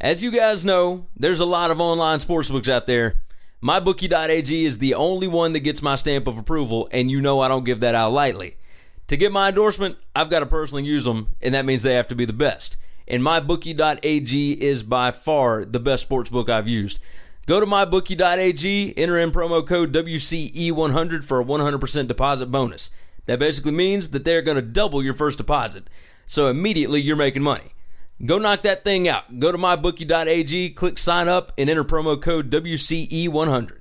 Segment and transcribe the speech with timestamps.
[0.00, 3.20] As you guys know, there's a lot of online sportsbooks out there.
[3.60, 7.48] MyBookie.ag is the only one that gets my stamp of approval, and you know I
[7.48, 8.56] don't give that out lightly.
[9.08, 12.06] To get my endorsement, I've got to personally use them, and that means they have
[12.08, 12.76] to be the best.
[13.08, 17.00] And MyBookie.ag is by far the best sportsbook I've used.
[17.46, 22.92] Go to MyBookie.ag, enter in promo code WCE100 for a 100% deposit bonus.
[23.26, 25.90] That basically means that they're going to double your first deposit.
[26.24, 27.72] So immediately you're making money.
[28.24, 29.38] Go knock that thing out.
[29.38, 33.78] Go to mybookie.ag, click sign up, and enter promo code WCE100.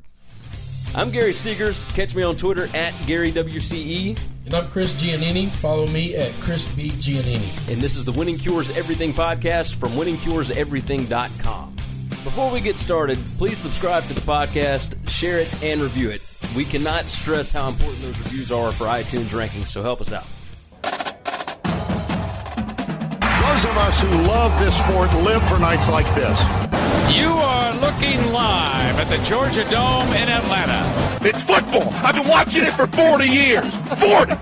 [0.95, 1.91] I'm Gary Seegers.
[1.95, 4.17] Catch me on Twitter at GaryWCE.
[4.45, 5.49] And I'm Chris Giannini.
[5.49, 6.89] Follow me at Chris B.
[6.89, 7.71] Giannini.
[7.71, 11.75] And this is the Winning Cures Everything podcast from winningcureseverything.com.
[12.23, 16.21] Before we get started, please subscribe to the podcast, share it, and review it.
[16.55, 20.25] We cannot stress how important those reviews are for iTunes rankings, so help us out.
[23.57, 26.39] Those of us who love this sport live for nights like this.
[27.09, 30.85] You are looking live at the Georgia Dome in Atlanta.
[31.25, 31.89] It's football.
[32.05, 33.65] I've been watching it for 40 years.
[33.97, 34.35] 40.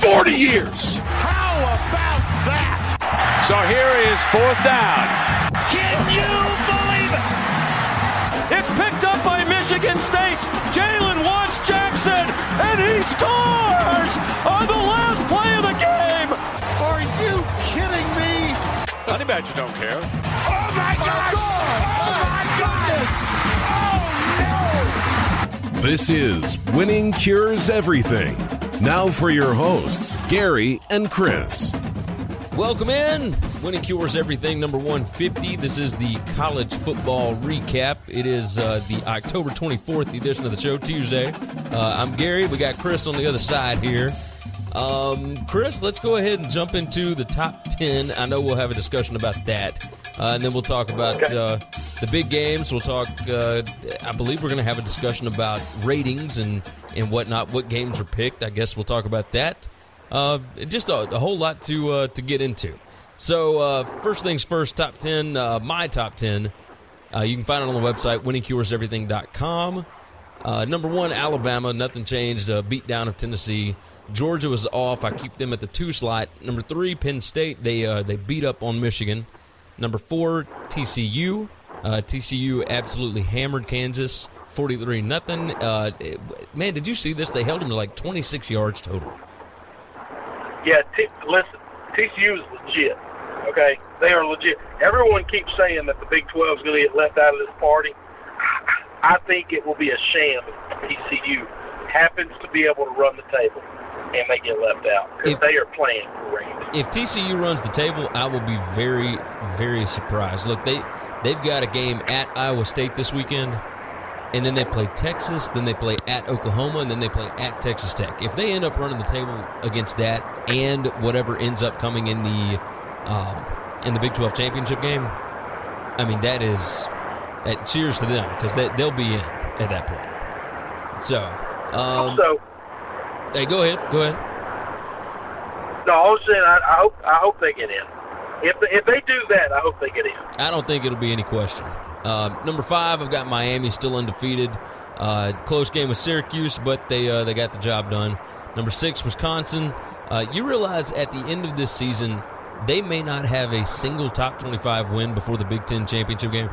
[0.00, 0.96] 40 years.
[1.20, 3.44] How about that?
[3.44, 5.04] So here is fourth down.
[5.68, 6.32] Can you
[6.64, 8.56] believe it?
[8.56, 13.69] It's picked up by Michigan State's Jalen Watts Jackson, and he scores
[19.30, 19.96] Honey Badger don't care.
[19.96, 21.34] Oh my gosh!
[21.36, 23.14] Oh my goodness!
[25.72, 25.80] Oh no!
[25.82, 28.36] This is Winning Cures Everything.
[28.82, 31.72] Now for your hosts, Gary and Chris.
[32.56, 33.36] Welcome in.
[33.62, 35.54] Winning Cures Everything number 150.
[35.56, 37.98] This is the college football recap.
[38.08, 41.32] It is uh, the October 24th edition of the show, Tuesday.
[41.70, 42.48] Uh, I'm Gary.
[42.48, 44.08] We got Chris on the other side here.
[44.74, 48.12] Um, Chris, let's go ahead and jump into the top 10.
[48.16, 49.84] I know we'll have a discussion about that.
[50.18, 51.56] Uh, and then we'll talk about uh,
[52.00, 52.70] the big games.
[52.70, 53.62] We'll talk, uh,
[54.04, 56.62] I believe we're going to have a discussion about ratings and,
[56.94, 58.42] and whatnot, what games are picked.
[58.42, 59.66] I guess we'll talk about that.
[60.10, 62.76] Uh, just a, a whole lot to uh, to get into.
[63.16, 65.36] So uh, first things first, top ten.
[65.36, 66.52] Uh, my top ten.
[67.14, 69.86] Uh, you can find it on the website winningcureseverything.com.
[70.42, 71.72] Uh, number one, Alabama.
[71.72, 72.50] Nothing changed.
[72.50, 73.76] Uh, beat down of Tennessee.
[74.12, 75.04] Georgia was off.
[75.04, 76.28] I keep them at the two slot.
[76.40, 77.62] Number three, Penn State.
[77.62, 79.26] They uh, they beat up on Michigan.
[79.78, 81.48] Number four, TCU.
[81.82, 85.54] Uh, TCU absolutely hammered Kansas, forty-three nothing.
[85.56, 85.90] Uh,
[86.54, 87.30] man, did you see this?
[87.30, 89.12] They held them to like twenty-six yards total.
[90.66, 91.58] Yeah, t- listen,
[91.96, 92.98] TCU is legit.
[93.48, 94.58] Okay, they are legit.
[94.82, 97.54] Everyone keeps saying that the Big 12 is going to get left out of this
[97.58, 97.90] party.
[99.02, 101.48] I think it will be a sham if TCU
[101.88, 103.62] happens to be able to run the table
[104.14, 106.46] and they get left out because If- they are playing great.
[106.72, 109.18] If TCU runs the table, I will be very,
[109.56, 110.46] very surprised.
[110.46, 110.80] Look, they
[111.24, 113.58] they've got a game at Iowa State this weekend,
[114.32, 117.60] and then they play Texas, then they play at Oklahoma, and then they play at
[117.60, 118.22] Texas Tech.
[118.22, 122.22] If they end up running the table against that and whatever ends up coming in
[122.22, 122.60] the
[123.06, 123.44] um,
[123.86, 126.86] in the Big Twelve championship game, I mean that is
[127.44, 131.04] that cheers to them because they, they'll be in at that point.
[131.04, 131.18] So,
[131.72, 132.40] um, so,
[133.32, 134.14] hey, go ahead, go ahead.
[135.86, 137.86] no, I was saying I, I hope I hope they get in.
[138.42, 140.12] If if they do that, I hope they get in.
[140.38, 141.66] I don't think it'll be any question.
[142.04, 144.50] Uh, number five, I've got Miami still undefeated.
[144.96, 148.18] Uh, close game with Syracuse, but they uh, they got the job done.
[148.56, 149.72] Number six, Wisconsin.
[150.08, 152.22] Uh, you realize at the end of this season,
[152.66, 156.50] they may not have a single top twenty-five win before the Big Ten championship game.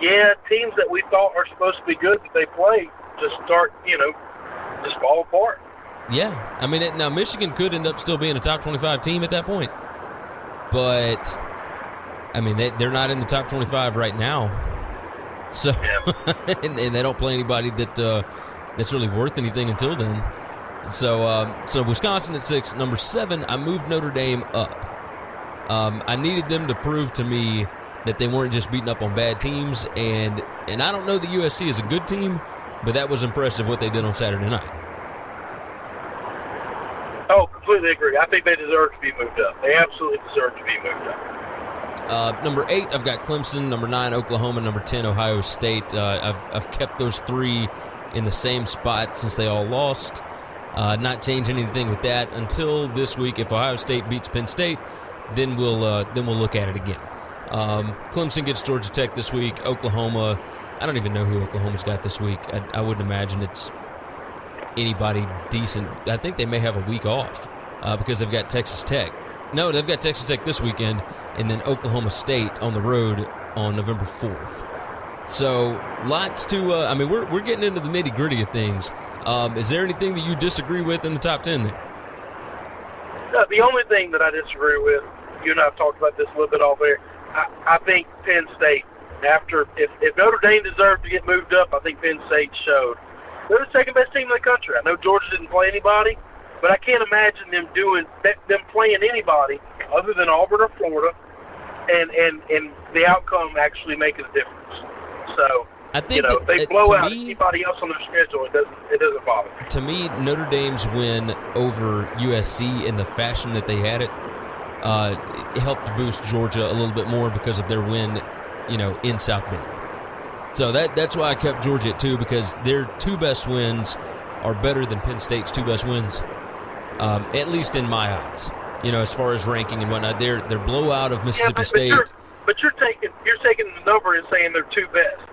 [0.00, 3.72] Yeah, teams that we thought are supposed to be good that they play just start,
[3.86, 4.12] you know,
[4.88, 5.60] just fall apart.
[6.10, 9.24] Yeah, I mean, it, now Michigan could end up still being a top twenty-five team
[9.24, 9.70] at that point,
[10.70, 11.38] but
[12.34, 14.64] I mean, they, they're not in the top twenty-five right now.
[15.50, 15.70] So,
[16.62, 18.22] and, and they don't play anybody that uh,
[18.76, 20.22] that's really worth anything until then.
[20.90, 22.74] So, um, so Wisconsin at six.
[22.74, 24.84] Number seven, I moved Notre Dame up.
[25.68, 27.66] Um, I needed them to prove to me
[28.04, 31.28] that they weren't just beating up on bad teams, and and I don't know that
[31.28, 32.40] USC is a good team,
[32.84, 34.70] but that was impressive what they did on Saturday night.
[37.28, 38.16] Oh, completely agree.
[38.18, 39.60] I think they deserve to be moved up.
[39.62, 42.02] They absolutely deserve to be moved up.
[42.08, 43.68] Uh, number eight, I've got Clemson.
[43.68, 44.60] Number nine, Oklahoma.
[44.60, 45.94] Number ten, Ohio State.
[45.94, 47.68] Uh, I've I've kept those three
[48.14, 50.22] in the same spot since they all lost.
[50.74, 53.38] Uh, not change anything with that until this week.
[53.38, 54.78] If Ohio State beats Penn State,
[55.34, 57.00] then we'll uh, then we'll look at it again.
[57.50, 59.64] Um, Clemson gets Georgia Tech this week.
[59.64, 60.40] Oklahoma,
[60.80, 62.40] I don't even know who Oklahoma's got this week.
[62.52, 63.72] I, I wouldn't imagine it's
[64.76, 65.88] anybody decent.
[66.08, 67.48] I think they may have a week off
[67.82, 69.12] uh, because they've got Texas Tech.
[69.54, 71.02] No, they've got Texas Tech this weekend,
[71.36, 74.64] and then Oklahoma State on the road on November fourth.
[75.28, 76.72] So lots to.
[76.72, 78.92] Uh, I mean, we're we're getting into the nitty gritty of things.
[79.24, 81.76] Um, is there anything that you disagree with in the top ten there?
[83.36, 85.02] Uh, the only thing that I disagree with,
[85.44, 86.98] you and I have talked about this a little bit off air.
[87.34, 88.84] I, I think Penn State,
[89.28, 92.96] after if, if Notre Dame deserved to get moved up, I think Penn State showed
[93.48, 94.74] they're the second best team in the country.
[94.78, 96.16] I know Georgia didn't play anybody,
[96.60, 99.60] but I can't imagine them doing them playing anybody
[99.92, 101.16] other than Auburn or Florida,
[101.88, 105.36] and and and the outcome actually making a difference.
[105.36, 108.00] So I think you know, if they blow to out me- anybody else on their
[108.08, 109.66] schedule, it doesn't it doesn't bother me.
[109.68, 114.10] to me, Notre Dame's win over USC in the fashion that they had it,
[114.82, 115.16] uh,
[115.54, 118.20] it helped boost Georgia a little bit more because of their win,
[118.68, 119.64] you know, in South Bend.
[120.52, 123.96] So that that's why I kept Georgia at two because their two best wins
[124.42, 126.22] are better than Penn State's two best wins,
[126.98, 128.50] um, at least in my eyes.
[128.84, 131.56] You know, as far as ranking and whatnot, their their blowout of Yeah, Mississippi but,
[131.56, 131.88] but State.
[131.88, 132.06] you're
[132.46, 135.26] but you're taking you're taking the number and saying they're two best,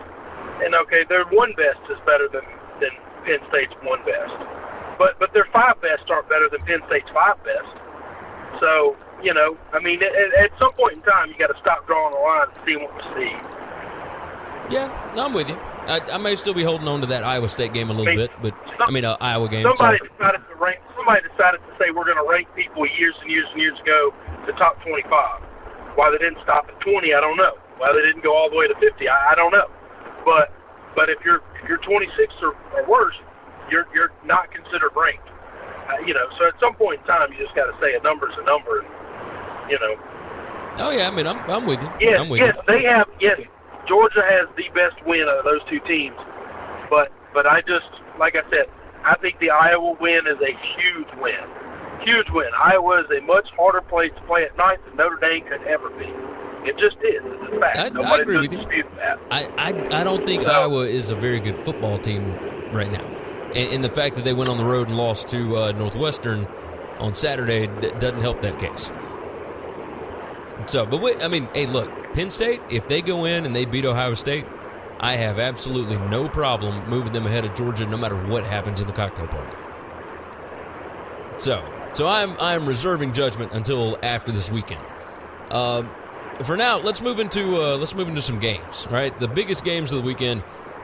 [0.64, 2.44] and okay, their one best is better than
[2.80, 2.92] than
[3.26, 4.34] Penn State's one best,
[4.98, 7.70] but but their five best aren't better than Penn State's five best.
[8.60, 11.86] So you know, I mean, at, at some point in time, you got to stop
[11.88, 13.32] drawing a line and see what we see.
[14.70, 15.56] Yeah, no, I'm with you.
[15.88, 18.16] I, I may still be holding on to that Iowa State game a little I
[18.16, 19.64] mean, bit, but I mean uh, Iowa game.
[19.64, 20.10] Somebody sorry.
[20.18, 20.53] decided to.
[21.04, 24.16] Somebody decided to say we're going to rank people years and years and years ago
[24.48, 25.04] to top 25.
[26.00, 27.60] Why they didn't stop at 20, I don't know.
[27.76, 29.68] Why they didn't go all the way to 50, I, I don't know.
[30.24, 30.56] But
[30.96, 32.08] but if you're if you're 26
[32.40, 33.20] or, or worse,
[33.68, 35.28] you're you're not considered ranked.
[35.92, 38.02] Uh, you know, so at some point in time, you just got to say a
[38.08, 38.80] number's a number.
[38.80, 38.88] And,
[39.68, 40.00] you know,
[40.80, 41.92] Oh yeah, I mean I'm I'm with you.
[42.00, 42.64] yes, I'm with yes, you.
[42.72, 43.12] they have.
[43.20, 43.44] Yes,
[43.92, 46.16] Georgia has the best win of those two teams.
[46.88, 48.72] But but I just like I said,
[49.06, 51.36] I think the Iowa win is a huge win.
[52.02, 52.48] Huge win.
[52.58, 55.90] Iowa is a much harder place to play at night than Notre Dame could ever
[55.92, 56.06] be.
[56.68, 57.22] It just is.
[57.24, 57.76] It's a fact.
[57.78, 58.84] I- I Nobody agree with you.
[58.98, 59.20] that.
[59.32, 60.50] I, I, I don't think No.
[60.52, 62.34] Iowa is a very good football team
[62.72, 63.04] right now.
[63.56, 66.48] And, and the fact that they went on the road and lost to uh, Northwestern
[67.00, 68.92] on Saturday d- doesn't help that case.
[70.68, 73.66] So, but wait, I mean, hey, look, Penn State, if they go in and they
[73.66, 74.46] beat Ohio State,
[75.04, 78.88] I have absolutely no problem moving them ahead of Georgia no matter what happens in
[78.88, 79.58] the cocktail party.
[81.38, 81.62] So,
[81.94, 84.82] so I'm I'm reserving judgment until after this weekend.
[85.50, 85.92] Um,
[86.44, 88.88] for now, let's move into uh, let's move into some games.
[88.90, 90.42] Right, the biggest games of the weekend: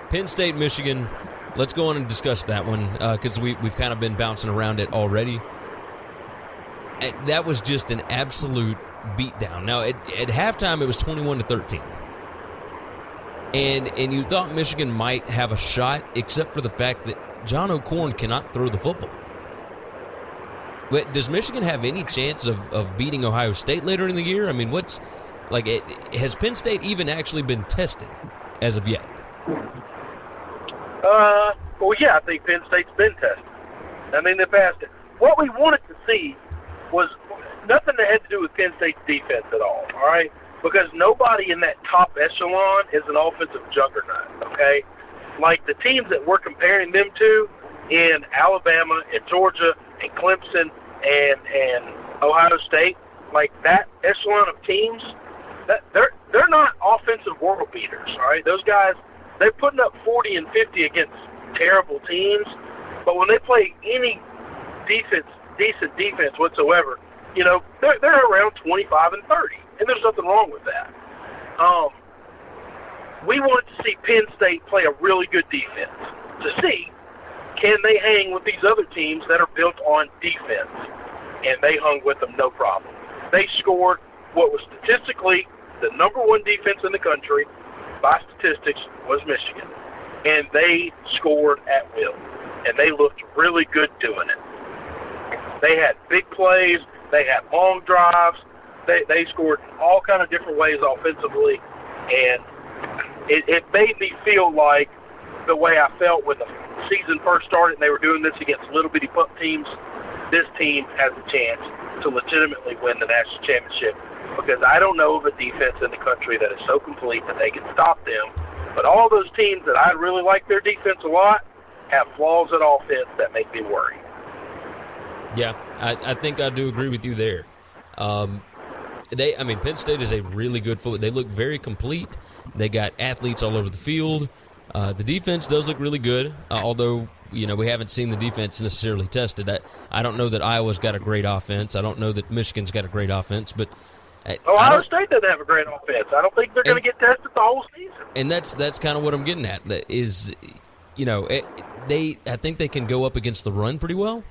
[0.10, 1.08] Penn State, Michigan.
[1.56, 4.80] Let's go on and discuss that one because we we've kind of been bouncing around
[4.82, 5.40] it already.
[7.02, 8.78] Uh, That was just an absolute
[9.18, 9.64] beatdown.
[9.64, 11.82] Now, at, at halftime, it was twenty-one to thirteen,
[13.54, 17.72] and and you thought Michigan might have a shot, except for the fact that John
[17.72, 19.10] O'Korn cannot throw the football.
[20.92, 24.50] But does Michigan have any chance of, of beating Ohio State later in the year?
[24.50, 25.00] I mean, what's
[25.52, 25.68] like?
[25.68, 28.08] It, has Penn State even actually been tested
[28.62, 29.06] as of yet?
[31.04, 33.46] Uh, well, yeah, I think Penn State's been tested.
[34.14, 34.90] I mean, they passed it.
[35.20, 36.36] What we wanted to see
[36.92, 37.10] was
[37.68, 40.32] nothing that had to do with Penn State's defense at all, all right?
[40.64, 44.84] Because nobody in that top echelon is an offensive juggernaut, okay?
[45.40, 47.48] Like the teams that we're comparing them to
[47.90, 49.72] in Alabama and Georgia
[50.04, 51.84] and Clemson and and
[52.22, 52.98] Ohio State,
[53.34, 55.02] like that echelon of teams,
[55.68, 58.44] that they're they're not offensive world beaters, all right?
[58.44, 59.00] Those guys
[59.40, 61.16] they're putting up 40 and 50 against
[61.56, 62.46] terrible teams,
[63.06, 64.20] but when they play any
[64.86, 65.26] defense,
[65.58, 67.00] decent defense whatsoever,
[67.36, 70.92] you know, they're, they're around 25 and 30, and there's nothing wrong with that.
[71.60, 71.90] Um,
[73.28, 75.96] we wanted to see Penn State play a really good defense
[76.44, 76.88] to see
[77.62, 80.72] can they hang with these other teams that are built on defense,
[81.44, 82.94] and they hung with them no problem.
[83.32, 84.00] They scored
[84.34, 85.46] what was statistically
[85.82, 87.44] the number one defense in the country
[88.02, 89.68] by statistics was Michigan,
[90.24, 92.16] and they scored at will,
[92.64, 94.40] and they looked really good doing it.
[95.62, 96.80] They had big plays,
[97.12, 98.40] they had long drives,
[98.90, 101.62] they they scored all kind of different ways offensively,
[102.10, 102.42] and
[103.30, 104.90] it, it made me feel like
[105.46, 106.50] the way I felt when the
[106.90, 109.70] season first started and they were doing this against little bitty pup teams.
[110.34, 111.62] This team has a chance
[112.06, 113.98] to legitimately win the national championship
[114.38, 117.38] because I don't know of a defense in the country that is so complete that
[117.38, 118.30] they can stop them.
[118.76, 121.46] But all those teams that I really like their defense a lot
[121.90, 123.98] have flaws at offense that make me worry.
[125.36, 127.46] Yeah, I, I think I do agree with you there.
[127.98, 128.42] Um,
[129.10, 131.00] they, I mean, Penn State is a really good football.
[131.00, 132.10] They look very complete.
[132.56, 134.30] They got athletes all over the field.
[134.74, 138.18] Uh, the defense does look really good, uh, although you know we haven't seen the
[138.18, 139.50] defense necessarily tested.
[139.50, 139.60] I,
[139.92, 141.76] I don't know that Iowa's got a great offense.
[141.76, 143.68] I don't know that Michigan's got a great offense, but
[144.48, 146.08] Ohio State doesn't have a great offense.
[146.16, 147.94] I don't think they're going to get tested the whole season.
[148.16, 149.62] And that's that's kind of what I'm getting at.
[149.90, 150.34] Is
[150.96, 151.46] you know it,
[151.88, 154.24] they I think they can go up against the run pretty well,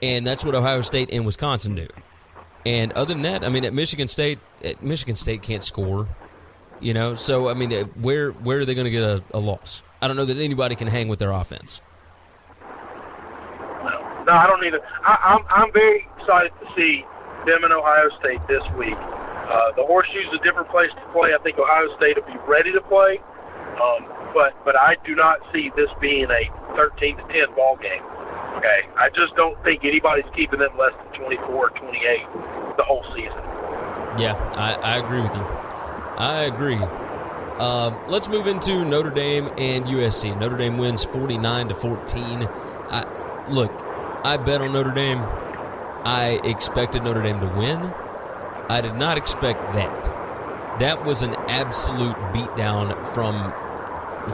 [0.00, 1.88] and that's what Ohio State and Wisconsin do.
[2.66, 6.08] And other than that, I mean, at Michigan State, at Michigan State can't score.
[6.80, 7.70] You know, so I mean,
[8.02, 9.84] where where are they going to get a, a loss?
[10.02, 11.80] I don't know that anybody can hang with their offense.
[14.26, 14.80] No, I don't either.
[14.82, 17.06] I, I'm I'm very excited to see
[17.46, 18.98] them in Ohio State this week.
[18.98, 21.30] Uh, the Horseshoe's a different place to play.
[21.38, 23.22] I think Ohio State will be ready to play,
[23.78, 28.02] um, but but I do not see this being a 13 to 10 ball game.
[28.56, 33.04] Okay, I just don't think anybody's keeping them less than 24 or 28 the whole
[33.14, 33.36] season.
[34.18, 35.42] Yeah, I, I agree with you.
[35.42, 36.78] I agree.
[37.58, 40.38] Uh, let's move into Notre Dame and USC.
[40.38, 42.48] Notre Dame wins 49 to 14.
[42.90, 43.72] I, look,
[44.24, 45.20] I bet on Notre Dame.
[46.04, 47.92] I expected Notre Dame to win.
[48.68, 50.04] I did not expect that.
[50.80, 53.52] That was an absolute beatdown from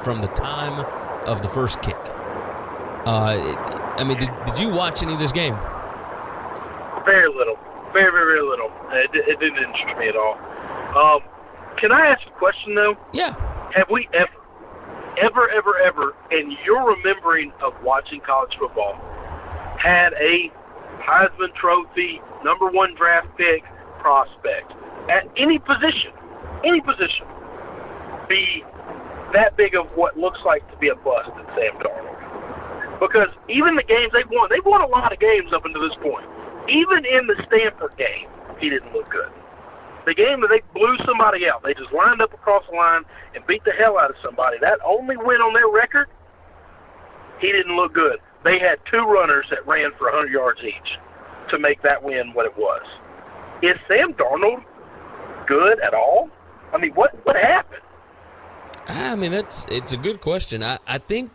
[0.05, 0.85] from the time
[1.27, 1.99] of the first kick.
[3.05, 5.55] Uh, I mean, did, did you watch any of this game?
[7.05, 7.59] Very little,
[7.93, 8.71] very very, very little.
[8.91, 10.39] It, it didn't interest me at all.
[10.97, 11.21] Um,
[11.79, 12.97] can I ask a question though?
[13.13, 13.35] Yeah.
[13.75, 14.31] Have we ever,
[15.21, 18.95] ever, ever, ever, in your remembering of watching college football,
[19.79, 20.51] had a
[21.01, 23.65] Heisman Trophy number one draft pick
[23.99, 24.73] prospect
[25.11, 26.13] at any position,
[26.65, 27.27] any position,
[28.29, 28.63] be
[29.33, 32.12] that big of what looks like to be a bust in Sam Darnold?
[33.03, 35.99] Because even the games they've won, they've won a lot of games up until this
[35.99, 36.23] point.
[36.71, 38.31] Even in the Stanford game,
[38.63, 39.27] he didn't look good.
[40.07, 43.03] The game that they blew somebody out, they just lined up across the line
[43.35, 44.57] and beat the hell out of somebody.
[44.63, 46.07] That only win on their record,
[47.43, 48.23] he didn't look good.
[48.47, 50.99] They had two runners that ran for 100 yards each
[51.51, 52.87] to make that win what it was.
[53.63, 54.63] Is Sam Darnold
[55.47, 56.31] good at all?
[56.73, 57.83] I mean, what what happened?
[58.89, 60.63] I mean, that's it's a good question.
[60.63, 61.31] I, I think,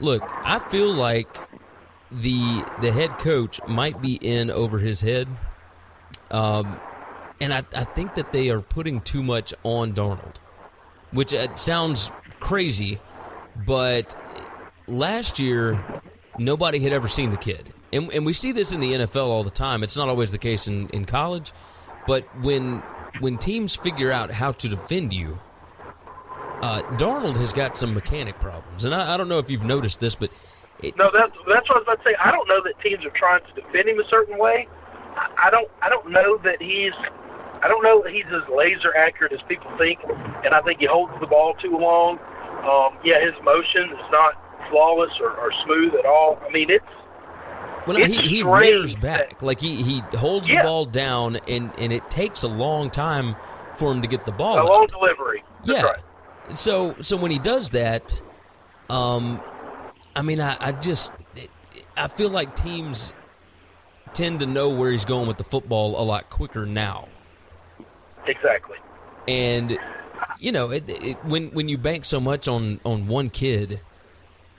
[0.00, 1.28] look, I feel like
[2.10, 5.28] the the head coach might be in over his head.
[6.30, 6.78] Um,
[7.40, 10.36] and I, I think that they are putting too much on Darnold,
[11.12, 12.10] which uh, sounds
[12.40, 12.98] crazy,
[13.66, 14.16] but
[14.86, 16.02] last year
[16.38, 17.72] nobody had ever seen the kid.
[17.92, 19.82] And, and we see this in the NFL all the time.
[19.82, 21.52] It's not always the case in, in college,
[22.06, 22.82] but when
[23.20, 25.38] when teams figure out how to defend you,
[26.62, 28.84] uh, Darnold has got some mechanic problems.
[28.84, 30.30] And I, I don't know if you've noticed this, but
[30.82, 32.16] it, no, that's that's what I was about to say.
[32.22, 34.68] I don't know that teams are trying to defend him a certain way.
[35.16, 36.92] I, I don't I don't know that he's
[37.62, 40.00] I don't know that he's as laser accurate as people think,
[40.44, 42.18] and I think he holds the ball too long.
[42.64, 44.34] Um, yeah, his motion is not
[44.68, 46.38] flawless or, or smooth at all.
[46.46, 46.84] I mean, it's
[47.86, 50.62] well, it's he, he rears back, like he, he holds yeah.
[50.62, 53.36] the ball down, and, and it takes a long time
[53.74, 54.56] for him to get the ball.
[54.56, 54.66] A out.
[54.66, 55.44] long delivery.
[55.64, 55.86] That's yeah.
[55.86, 56.00] Right.
[56.54, 58.20] So so when he does that,
[58.88, 59.40] um,
[60.14, 61.12] I mean, I, I just
[61.96, 63.12] I feel like teams
[64.12, 67.08] tend to know where he's going with the football a lot quicker now.
[68.26, 68.78] Exactly.
[69.28, 69.78] And
[70.38, 73.80] you know, it, it, when when you bank so much on on one kid,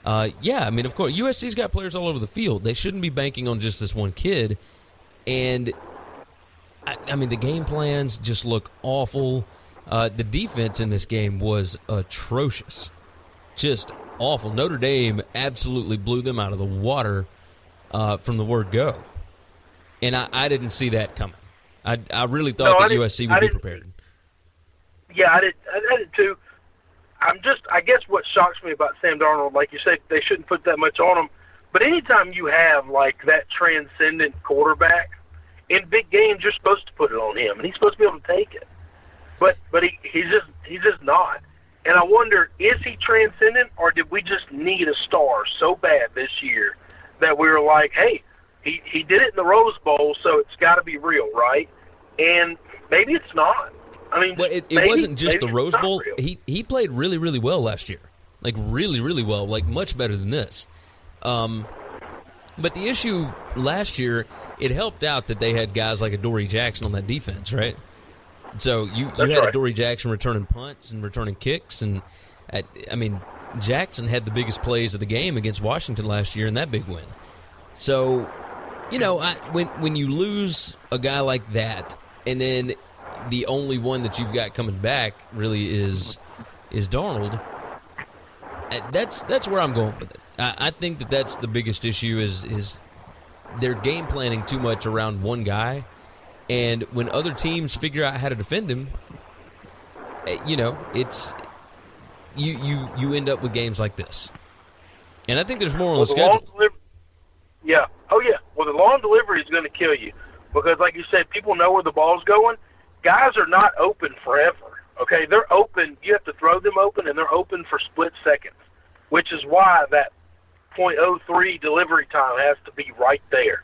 [0.04, 2.64] uh, yeah, I mean, of course, USC's got players all over the field.
[2.64, 4.58] They shouldn't be banking on just this one kid.
[5.26, 5.72] And
[6.86, 9.44] I, I mean, the game plans just look awful.
[9.88, 12.90] Uh, the defense in this game was atrocious,
[13.56, 14.52] just awful.
[14.52, 17.26] Notre Dame absolutely blew them out of the water
[17.90, 19.02] uh, from the word go,
[20.02, 21.36] and I, I didn't see that coming.
[21.84, 23.90] I, I really thought no, that USC would be prepared.
[25.14, 25.54] Yeah, I did.
[25.72, 26.36] I did too.
[27.20, 27.62] I'm just.
[27.72, 30.78] I guess what shocks me about Sam Darnold, like you said, they shouldn't put that
[30.78, 31.30] much on him.
[31.72, 35.10] But anytime you have like that transcendent quarterback
[35.70, 38.04] in big games, you're supposed to put it on him, and he's supposed to be
[38.04, 38.68] able to take it.
[39.38, 41.40] But but he he's just he's just not.
[41.84, 46.08] And I wonder, is he transcendent, or did we just need a star so bad
[46.14, 46.76] this year
[47.20, 48.22] that we were like, hey,
[48.62, 51.68] he he did it in the Rose Bowl, so it's got to be real, right?
[52.18, 52.58] And
[52.90, 53.72] maybe it's not.
[54.12, 56.02] I mean, well, it, it maybe, wasn't just the Rose Bowl.
[56.18, 58.00] He he played really really well last year,
[58.42, 60.66] like really really well, like much better than this.
[61.22, 61.66] Um,
[62.58, 64.26] but the issue last year,
[64.58, 67.76] it helped out that they had guys like Adoree Jackson on that defense, right?
[68.56, 69.52] So you, you That's had right.
[69.52, 72.02] Dory Jackson returning punts and returning kicks, and
[72.48, 73.20] at, I mean
[73.60, 76.86] Jackson had the biggest plays of the game against Washington last year in that big
[76.86, 77.04] win.
[77.74, 78.28] So,
[78.90, 82.74] you know, I, when when you lose a guy like that, and then
[83.30, 86.18] the only one that you've got coming back really is
[86.70, 87.40] is Darnold.
[88.70, 90.18] uh, That's that's where I'm going with it.
[90.38, 92.82] I, I think that that's the biggest issue is is
[93.60, 95.84] they're game planning too much around one guy,
[96.50, 98.88] and when other teams figure out how to defend him,
[100.26, 101.34] eh, you know, it's
[102.36, 104.30] you you you end up with games like this.
[105.28, 106.68] And I think there's more on Well, the the schedule.
[107.64, 107.86] yeah.
[108.10, 108.38] Oh yeah.
[108.56, 110.12] Well, the long delivery is going to kill you
[110.54, 112.56] because, like you said, people know where the ball's going.
[113.02, 114.82] Guys are not open forever.
[115.00, 115.96] Okay, they're open.
[116.02, 118.56] You have to throw them open, and they're open for split seconds,
[119.10, 120.12] which is why that
[120.76, 123.62] .03 delivery time has to be right there.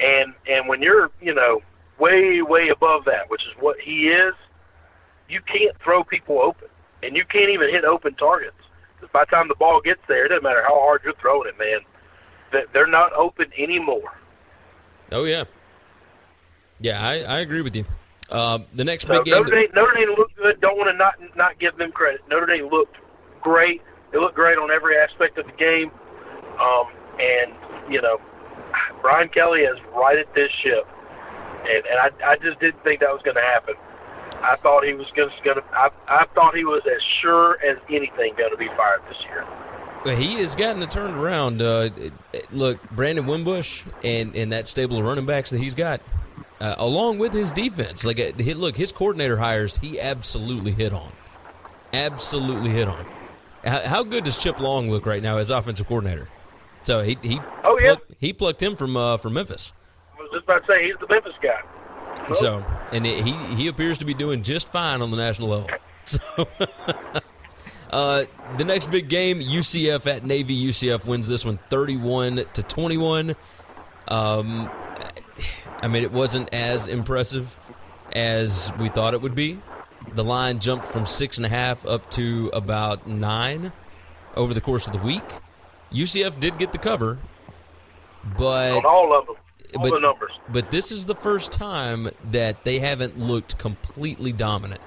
[0.00, 1.60] And and when you're you know
[1.98, 4.34] way way above that, which is what he is,
[5.28, 6.68] you can't throw people open,
[7.02, 8.56] and you can't even hit open targets.
[8.96, 11.48] Because by the time the ball gets there, it doesn't matter how hard you're throwing
[11.48, 11.80] it, man.
[12.52, 14.12] That they're not open anymore.
[15.12, 15.44] Oh yeah,
[16.80, 17.84] yeah, I, I agree with you.
[18.30, 19.34] Um, the next So big game.
[19.34, 20.60] Notre that- Dame, Notre Dame looked good.
[20.60, 22.20] Don't want to not not give them credit.
[22.30, 22.96] Notre Dame looked
[23.40, 23.82] great.
[24.12, 25.90] They looked great on every aspect of the game.
[26.60, 26.86] Um,
[27.18, 27.52] and
[27.92, 28.18] you know,
[29.02, 30.86] Brian Kelly has righted this ship,
[31.66, 33.74] and and I I just didn't think that was going to happen.
[34.42, 35.62] I thought he was going to.
[35.72, 39.46] I I thought he was as sure as anything going to be fired this year.
[40.04, 41.62] But he has gotten it turned around.
[41.62, 41.88] Uh,
[42.50, 46.02] look, Brandon Wimbush and, and that stable of running backs that he's got,
[46.60, 48.04] uh, along with his defense.
[48.04, 51.10] Like, uh, look, his coordinator hires, he absolutely hit on.
[51.94, 53.06] Absolutely hit on.
[53.64, 56.28] How, how good does Chip Long look right now as offensive coordinator?
[56.82, 57.94] So he he Oh, yeah.
[57.94, 59.72] plucked, he plucked him from uh, from Memphis.
[60.34, 62.34] Just about to say he's the Memphis guy.
[62.34, 65.70] So and it, he he appears to be doing just fine on the national level.
[66.06, 66.20] So
[67.90, 68.24] uh,
[68.58, 70.66] the next big game, UCF at Navy.
[70.66, 73.34] UCF wins this one, thirty-one to twenty-one.
[74.08, 74.70] Um,
[75.80, 77.58] I mean, it wasn't as impressive
[78.12, 79.58] as we thought it would be.
[80.12, 83.72] The line jumped from six and a half up to about nine
[84.36, 85.24] over the course of the week.
[85.90, 87.18] UCF did get the cover,
[88.36, 89.36] but on all of them,
[89.76, 90.32] all but, the numbers.
[90.50, 94.80] But this is the first time that they haven't looked completely dominant.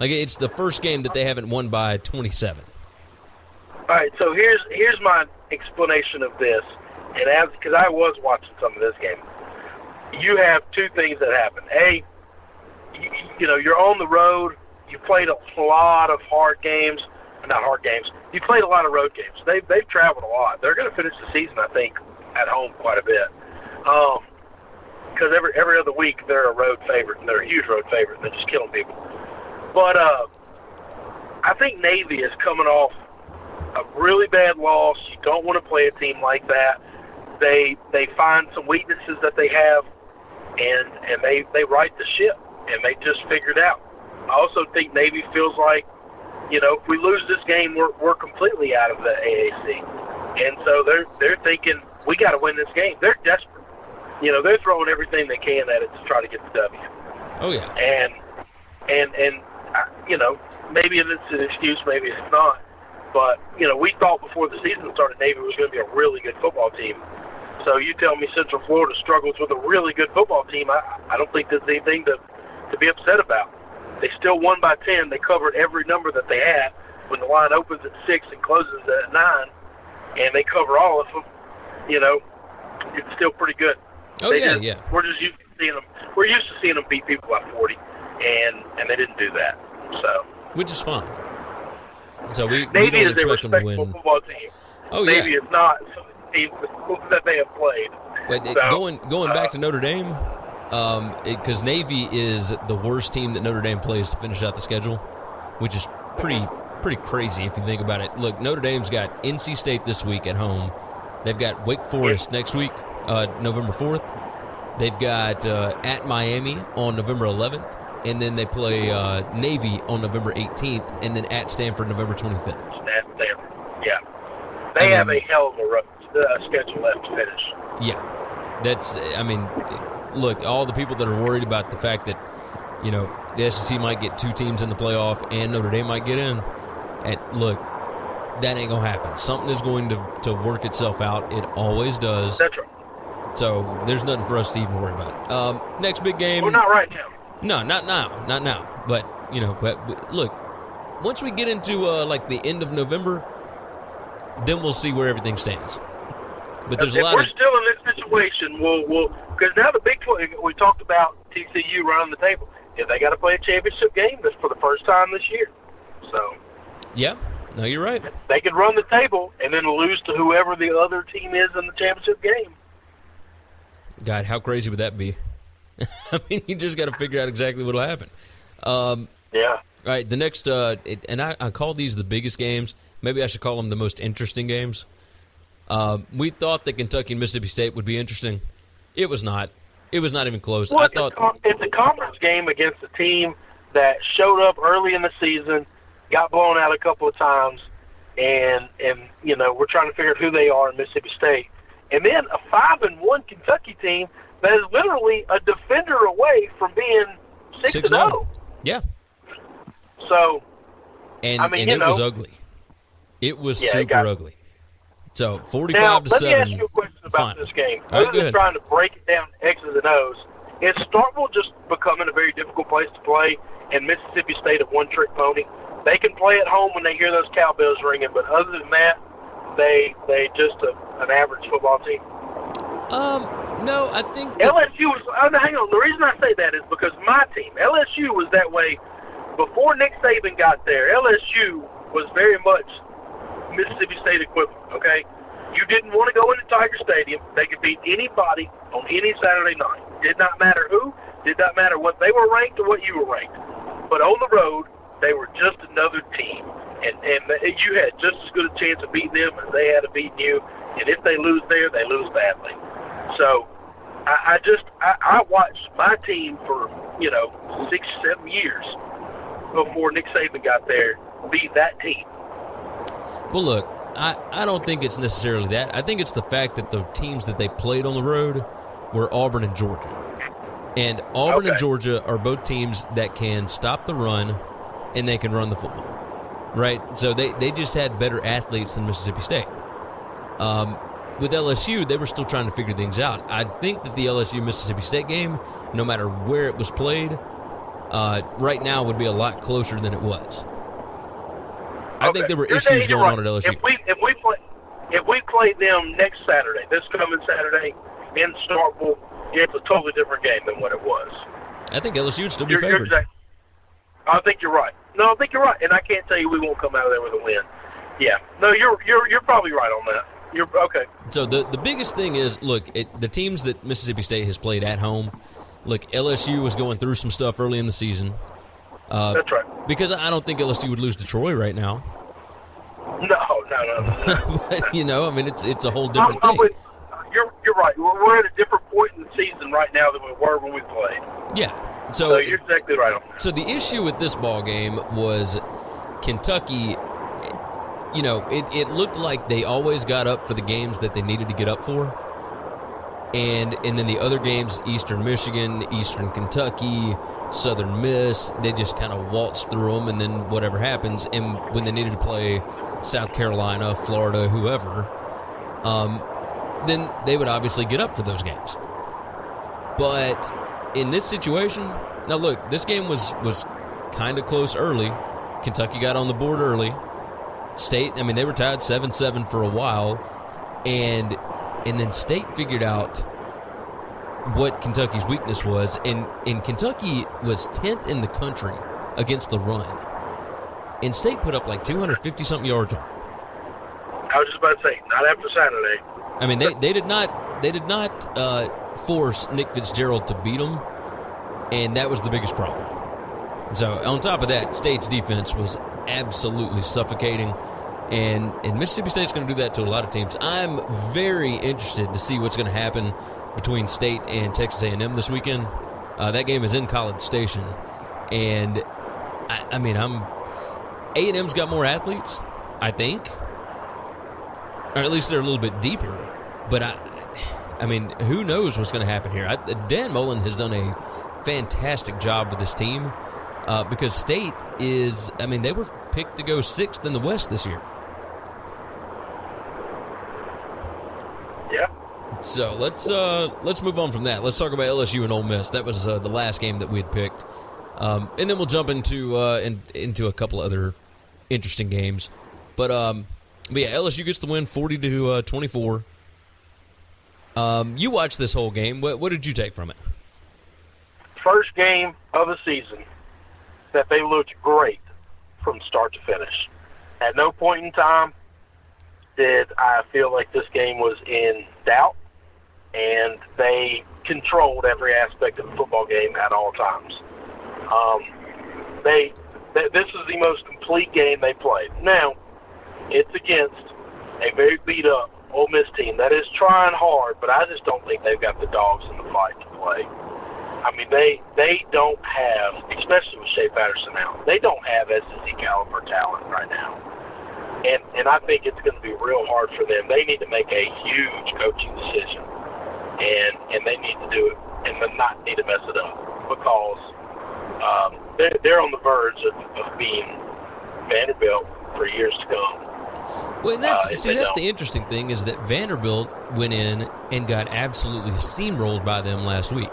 [0.00, 2.64] Like it's the first game that they haven't won by 27.
[3.88, 6.62] All right, so here's here's my explanation of this,
[7.14, 9.18] and as because I was watching some of this game,
[10.20, 11.64] you have two things that happen.
[11.70, 12.02] A,
[12.94, 14.56] you, you know, you're on the road.
[14.88, 17.00] You played a lot of hard games,
[17.46, 18.06] not hard games.
[18.32, 19.36] You played a lot of road games.
[19.46, 20.60] They've they've traveled a lot.
[20.60, 21.98] They're going to finish the season, I think,
[22.40, 23.28] at home quite a bit.
[23.86, 24.18] Um,
[25.12, 28.16] because every every other week they're a road favorite, and they're a huge road favorite.
[28.16, 28.96] and They're just killing people.
[29.74, 30.26] But uh,
[31.44, 32.92] I think Navy is coming off
[33.76, 34.96] a really bad loss.
[35.10, 36.80] You don't want to play a team like that.
[37.40, 39.84] They they find some weaknesses that they have,
[40.58, 43.80] and and they they right the ship, and they just figured out.
[44.28, 45.84] I also think Navy feels like,
[46.50, 50.56] you know, if we lose this game, we're we're completely out of the AAC, and
[50.64, 52.96] so they're they're thinking we got to win this game.
[53.00, 53.61] They're desperate.
[54.22, 56.80] You know, they're throwing everything they can at it to try to get the W
[57.42, 57.66] Oh yeah.
[57.74, 58.14] and
[58.88, 59.34] and and
[59.74, 60.38] uh, you know
[60.70, 62.62] maybe it's an excuse, maybe it's not.
[63.12, 65.90] But you know, we thought before the season started, Navy was going to be a
[65.92, 66.96] really good football team.
[67.66, 70.70] So you tell me Central Florida struggles with a really good football team.
[70.70, 70.80] I
[71.10, 72.16] I don't think there's anything to
[72.70, 73.50] to be upset about.
[74.00, 75.10] They still won by ten.
[75.10, 76.72] They covered every number that they had.
[77.10, 79.50] When the line opens at six and closes at nine,
[80.16, 81.24] and they cover all of them,
[81.90, 82.20] you know,
[82.94, 83.76] it's still pretty good.
[84.22, 84.80] Oh They yeah, just- yeah.
[84.92, 85.84] We're just used to seeing them.
[86.16, 89.58] We're used to seeing them beat people by 40, and and they didn't do that.
[90.02, 91.08] So Which is fine.
[92.32, 93.92] So we, we Navy don't is a them to win.
[93.92, 94.50] football team.
[94.90, 95.38] Oh Navy yeah.
[95.38, 96.52] is not some of the teams
[97.10, 97.90] that they have played.
[98.28, 100.14] But So, going going back uh, to Notre Dame,
[100.70, 104.60] um, because Navy is the worst team that Notre Dame plays to finish out the
[104.60, 104.96] schedule,
[105.58, 106.46] which is pretty
[106.80, 108.16] pretty crazy if you think about it.
[108.18, 110.70] Look, Notre Dame's got NC State this week at home.
[111.24, 112.72] They've got Wake Forest next week,
[113.06, 114.02] uh, November fourth.
[114.78, 120.00] They've got uh, at Miami on November 11th, and then they play uh, Navy on
[120.00, 122.48] November 18th, and then at Stanford November 25th.
[122.48, 123.84] at Stanford.
[123.84, 123.98] Yeah,
[124.74, 125.84] they I have a hell of a rough,
[126.14, 127.40] uh, schedule left to finish.
[127.80, 128.96] Yeah, that's.
[128.96, 129.46] I mean,
[130.14, 132.18] look, all the people that are worried about the fact that
[132.82, 136.04] you know the SEC might get two teams in the playoff and Notre Dame might
[136.06, 136.38] get in.
[137.04, 137.58] And look,
[138.40, 139.16] that ain't gonna happen.
[139.16, 141.32] Something is going to to work itself out.
[141.32, 142.38] It always does.
[142.38, 142.68] That's right.
[143.34, 145.30] So there's nothing for us to even worry about.
[145.30, 146.42] Um, next big game.
[146.42, 147.08] Well, not right now.
[147.42, 148.84] No, not now, not now.
[148.86, 150.32] But you know, but, but look,
[151.02, 153.24] once we get into uh, like the end of November,
[154.46, 155.78] then we'll see where everything stands.
[156.68, 159.70] But there's if a lot we're of still in this situation, we'll we'll because now
[159.72, 159.98] the Big.
[160.42, 162.48] We talked about TCU running the table.
[162.76, 165.50] If they got to play a championship game, that's for the first time this year.
[166.10, 166.36] So
[166.94, 167.16] yeah.
[167.56, 168.02] No, you're right.
[168.28, 171.66] they could run the table and then lose to whoever the other team is in
[171.66, 172.54] the championship game.
[174.04, 175.16] God, how crazy would that be?
[176.12, 178.10] I mean, you just got to figure out exactly what'll happen.
[178.62, 179.58] Um, Yeah.
[179.84, 182.76] All right, the next, uh, it, and I, I call these the biggest games.
[183.00, 184.84] Maybe I should call them the most interesting games.
[185.68, 188.40] Um, we thought that Kentucky and Mississippi State would be interesting.
[188.94, 189.50] It was not.
[189.90, 190.70] It was not even close.
[190.70, 191.14] Well, I it's, thought.
[191.16, 193.34] a, it's a conference game against a team
[193.74, 195.66] that showed up early in the season,
[196.10, 197.60] got blown out a couple of times,
[198.16, 201.46] and and you know we're trying to figure out who they are in Mississippi State,
[201.92, 204.06] and then a five and one Kentucky team
[204.42, 207.04] that is literally a defender away from being
[207.60, 208.26] six, Six and zero.
[208.26, 208.26] oh.
[208.64, 208.80] Yeah,
[210.08, 210.42] So
[211.22, 212.30] and I mean, and it was ugly.
[213.20, 214.36] It was Yeah, super got- ugly.
[215.14, 216.40] So now forty-five to let me seven.
[216.52, 217.36] ask you a question about Fine.
[217.44, 217.82] this game.
[217.92, 220.16] Right, Other go than trying to break it down X's and O's,
[220.62, 223.36] is Starkville just becoming a very difficult place to play?
[223.72, 225.44] And Mississippi State a one-trick pony.
[225.84, 228.96] They can play at home when they hear those cowbells ringing, but other than that,
[229.56, 232.00] they they just a, an average football team.
[232.92, 233.24] Um,
[233.64, 235.02] no, I think that, LSU was.
[235.08, 235.70] Oh, no, hang on.
[235.70, 238.76] The reason I say that is because my team, LSU, was that way
[239.40, 240.92] before Nick Saban got there.
[240.92, 241.64] LSU
[241.96, 242.68] was very much
[243.56, 244.60] Mississippi State equivalent.
[244.76, 245.04] Okay,
[245.56, 247.20] you didn't want to go into Tiger Stadium.
[247.36, 249.80] They could beat anybody on any Saturday night.
[250.02, 250.92] Did not matter who.
[251.24, 253.36] Did not matter what they were ranked or what you were ranked.
[253.88, 254.66] But on the road,
[255.04, 256.46] they were just another team,
[256.82, 256.98] and
[257.30, 259.92] and you had just as good a chance of beating them as they had of
[259.92, 260.42] beating you.
[260.78, 262.52] And if they lose there, they lose badly.
[263.18, 263.46] So
[264.06, 266.68] I, I just I, I watched my team for
[267.00, 267.32] you know
[267.70, 268.64] six seven years
[269.54, 270.98] before Nick Saban got there
[271.30, 272.04] beat that team.
[273.32, 273.66] Well, look,
[273.96, 275.74] I, I don't think it's necessarily that.
[275.74, 278.44] I think it's the fact that the teams that they played on the road
[278.92, 279.88] were Auburn and Georgia.
[280.76, 284.38] And Auburn and Georgia are both teams that can stop the run
[284.94, 286.01] and they can run the football.
[286.54, 286.98] Right?
[286.98, 289.46] So they, they just had better athletes than Mississippi State.
[290.38, 290.78] Um,
[291.20, 293.24] with LSU, they were still trying to figure things out.
[293.30, 295.38] I think that the LSU Mississippi State game,
[295.72, 297.18] no matter where it was played,
[297.90, 300.44] uh, right now would be a lot closer than it was.
[302.00, 303.12] I think there were You're issues going right.
[303.12, 303.54] on at LSU.
[303.54, 304.36] If we if we play
[304.90, 307.74] if we play them next Saturday, this coming Saturday
[308.16, 308.98] in Starkville,
[309.32, 311.08] it's a totally different game than what it was.
[311.72, 313.06] I think LSU would still be You're, you're favored.
[314.06, 314.74] I think you're right.
[314.96, 316.92] No, I think you're right, and I can't tell you we won't come out of
[316.92, 317.40] there with a win.
[317.98, 320.06] Yeah, no, you're you're you're probably right on that.
[320.34, 320.84] You're okay.
[321.10, 324.64] So the the biggest thing is, look, it, the teams that Mississippi State has played
[324.64, 325.10] at home.
[325.64, 328.14] Look, LSU was going through some stuff early in the season.
[328.90, 329.44] Uh, That's right.
[329.68, 331.84] Because I don't think LSU would lose to Troy right now.
[332.78, 332.98] No,
[333.48, 334.06] no, no.
[334.06, 334.46] no.
[334.50, 336.38] but, you know, I mean, it's it's a whole different I'm thing.
[336.40, 336.52] with,
[337.44, 337.76] you're right.
[337.76, 340.52] We're, we're at a different point in the season right now than we were when
[340.54, 341.00] we played.
[341.36, 341.52] Yeah.
[341.92, 343.20] So, So you're exactly right on that.
[343.20, 345.38] So the issue with this ball game was
[346.02, 346.76] Kentucky.
[347.94, 351.02] You know, it, it looked like they always got up for the games that they
[351.02, 351.94] needed to get up for,
[353.12, 356.96] and and then the other games, Eastern Michigan, Eastern Kentucky,
[357.30, 361.06] Southern Miss, they just kind of waltzed through them, and then whatever happens.
[361.12, 362.42] And when they needed to play
[362.80, 364.88] South Carolina, Florida, whoever,
[365.62, 366.02] um,
[366.66, 368.56] then they would obviously get up for those games.
[369.78, 370.30] But
[370.74, 371.62] in this situation,
[372.08, 373.44] now look, this game was was
[373.92, 374.90] kind of close early.
[375.42, 376.74] Kentucky got on the board early.
[377.56, 379.98] State, I mean, they were tied 7-7 for a while
[380.64, 381.16] and
[381.66, 382.98] and then State figured out
[384.36, 388.54] what Kentucky's weakness was and and Kentucky was 10th in the country
[388.96, 389.66] against the run.
[390.82, 392.80] And State put up like 250 something yards on.
[392.80, 395.80] I was just about to say, not after Saturday.
[396.18, 400.38] I mean, they, they did not they did not uh, force Nick Fitzgerald to beat
[400.38, 400.60] them,
[401.50, 402.66] and that was the biggest problem.
[403.54, 405.56] So on top of that, State's defense was
[405.88, 407.34] absolutely suffocating,
[407.90, 410.16] and and Mississippi State's going to do that to a lot of teams.
[410.20, 410.60] I'm
[410.92, 412.94] very interested to see what's going to happen
[413.34, 415.46] between State and Texas A&M this weekend.
[415.98, 417.44] Uh, that game is in College Station,
[418.10, 418.62] and
[419.28, 420.02] I, I mean, I'm
[420.96, 422.18] A&M's got more athletes,
[422.60, 423.08] I think
[424.74, 425.96] or at least they're a little bit deeper.
[426.50, 426.78] But I,
[427.60, 429.26] I mean, who knows what's going to happen here?
[429.26, 429.36] I,
[429.68, 432.92] Dan Mullen has done a fantastic job with this team
[433.46, 435.10] uh, because State is.
[435.18, 437.60] I mean, they were picked to go sixth in the West this year.
[441.52, 441.68] Yeah.
[442.22, 444.22] So let's uh, let's move on from that.
[444.22, 445.50] Let's talk about LSU and Ole Miss.
[445.50, 447.24] That was uh, the last game that we had picked.
[447.76, 450.74] Um, and then we'll jump into uh, in, into a couple other
[451.30, 452.10] interesting games.
[452.54, 453.06] But um,
[453.52, 455.84] but yeah, LSU gets the win, forty to uh, twenty four.
[457.36, 458.80] Um, you watched this whole game.
[458.80, 459.76] What, what did you take from it?
[461.24, 462.84] First game of the season
[463.72, 464.80] that they looked great
[465.42, 466.48] from start to finish.
[467.00, 468.12] At no point in time
[469.16, 471.96] did I feel like this game was in doubt,
[472.74, 476.94] and they controlled every aspect of the football game at all times.
[477.70, 478.00] Um,
[478.84, 479.12] they,
[479.54, 481.70] this is the most complete game they played.
[481.82, 482.14] Now,
[482.92, 483.72] it's against
[484.20, 487.80] a very beat up Ole Miss team that is trying hard, but I just don't
[487.88, 489.82] think they've got the dogs in the fight to play.
[490.62, 495.26] I mean, they they don't have, especially with Shea Patterson out, they don't have SEC
[495.40, 496.76] caliber talent right now,
[497.64, 499.88] and and I think it's going to be real hard for them.
[499.88, 504.38] They need to make a huge coaching decision, and and they need to do it,
[504.68, 505.96] and not need to mess it up
[506.28, 506.82] because
[507.58, 510.06] um, they're they're on the verge of, of being
[510.92, 512.71] Vanderbilt for years to come.
[513.42, 514.36] Well, that's uh, see, that's don't.
[514.36, 519.52] the interesting thing is that Vanderbilt went in and got absolutely steamrolled by them last
[519.52, 519.70] week,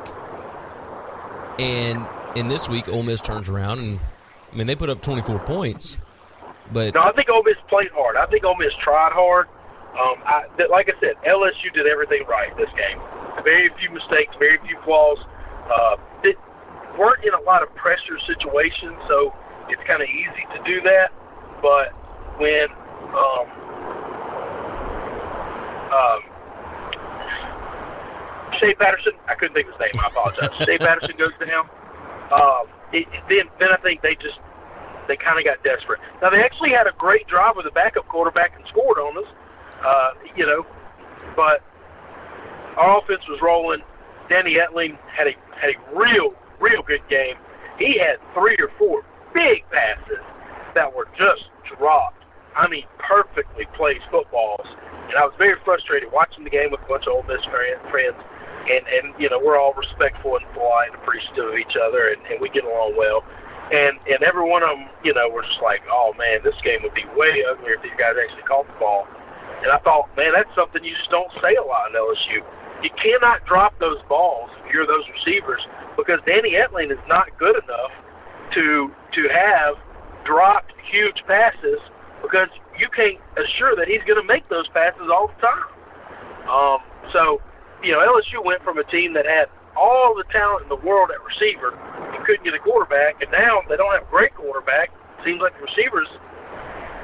[1.60, 4.00] and in this week, Ole Miss turns around and
[4.52, 6.00] I mean they put up 24 points,
[6.72, 8.16] but no, I think Ole Miss played hard.
[8.16, 9.48] I think Ole Miss tried hard.
[9.90, 13.02] Um, I, like I said, LSU did everything right this game.
[13.44, 15.18] Very few mistakes, very few flaws.
[15.70, 16.38] Uh, it
[16.98, 19.34] weren't in a lot of pressure situations, so
[19.68, 21.12] it's kind of easy to do that.
[21.62, 21.92] But
[22.40, 22.68] when
[23.14, 23.46] um,
[25.90, 26.22] um,
[28.60, 30.04] Shea Patterson, I couldn't think of his name.
[30.04, 30.50] I apologize.
[30.66, 31.70] Shea Patterson goes down.
[32.32, 34.40] Um, it, then, then I think they just
[35.08, 36.00] they kind of got desperate.
[36.22, 39.30] Now they actually had a great drive with a backup quarterback and scored on us.
[39.84, 40.66] Uh, you know,
[41.36, 41.64] but
[42.78, 43.82] our offense was rolling.
[44.30, 47.36] Danny Etling had a had a real real good game.
[47.80, 50.24] He had three or four big passes
[50.76, 52.19] that were just dropped
[52.56, 54.66] I mean, perfectly placed footballs.
[55.10, 58.18] And I was very frustrated watching the game with a bunch of Ole Miss friends.
[58.70, 62.22] And, and you know, we're all respectful and polite and appreciative of each other, and,
[62.30, 63.26] and we get along well.
[63.74, 66.82] And and every one of them, you know, were just like, oh man, this game
[66.86, 69.10] would be way uglier if these guys actually caught the ball.
[69.62, 72.42] And I thought, man, that's something you just don't say a lot in LSU.
[72.82, 75.62] You cannot drop those balls if you're those receivers
[75.98, 77.94] because Danny Etling is not good enough
[78.54, 79.78] to to have
[80.26, 81.82] dropped huge passes
[82.22, 85.68] because you can't assure that he's going to make those passes all the time.
[86.48, 86.80] Um,
[87.14, 87.42] so,
[87.84, 91.12] you know, LSU went from a team that had all the talent in the world
[91.12, 94.92] at receiver and couldn't get a quarterback, and now they don't have a great quarterback.
[95.24, 96.08] Seems like the receivers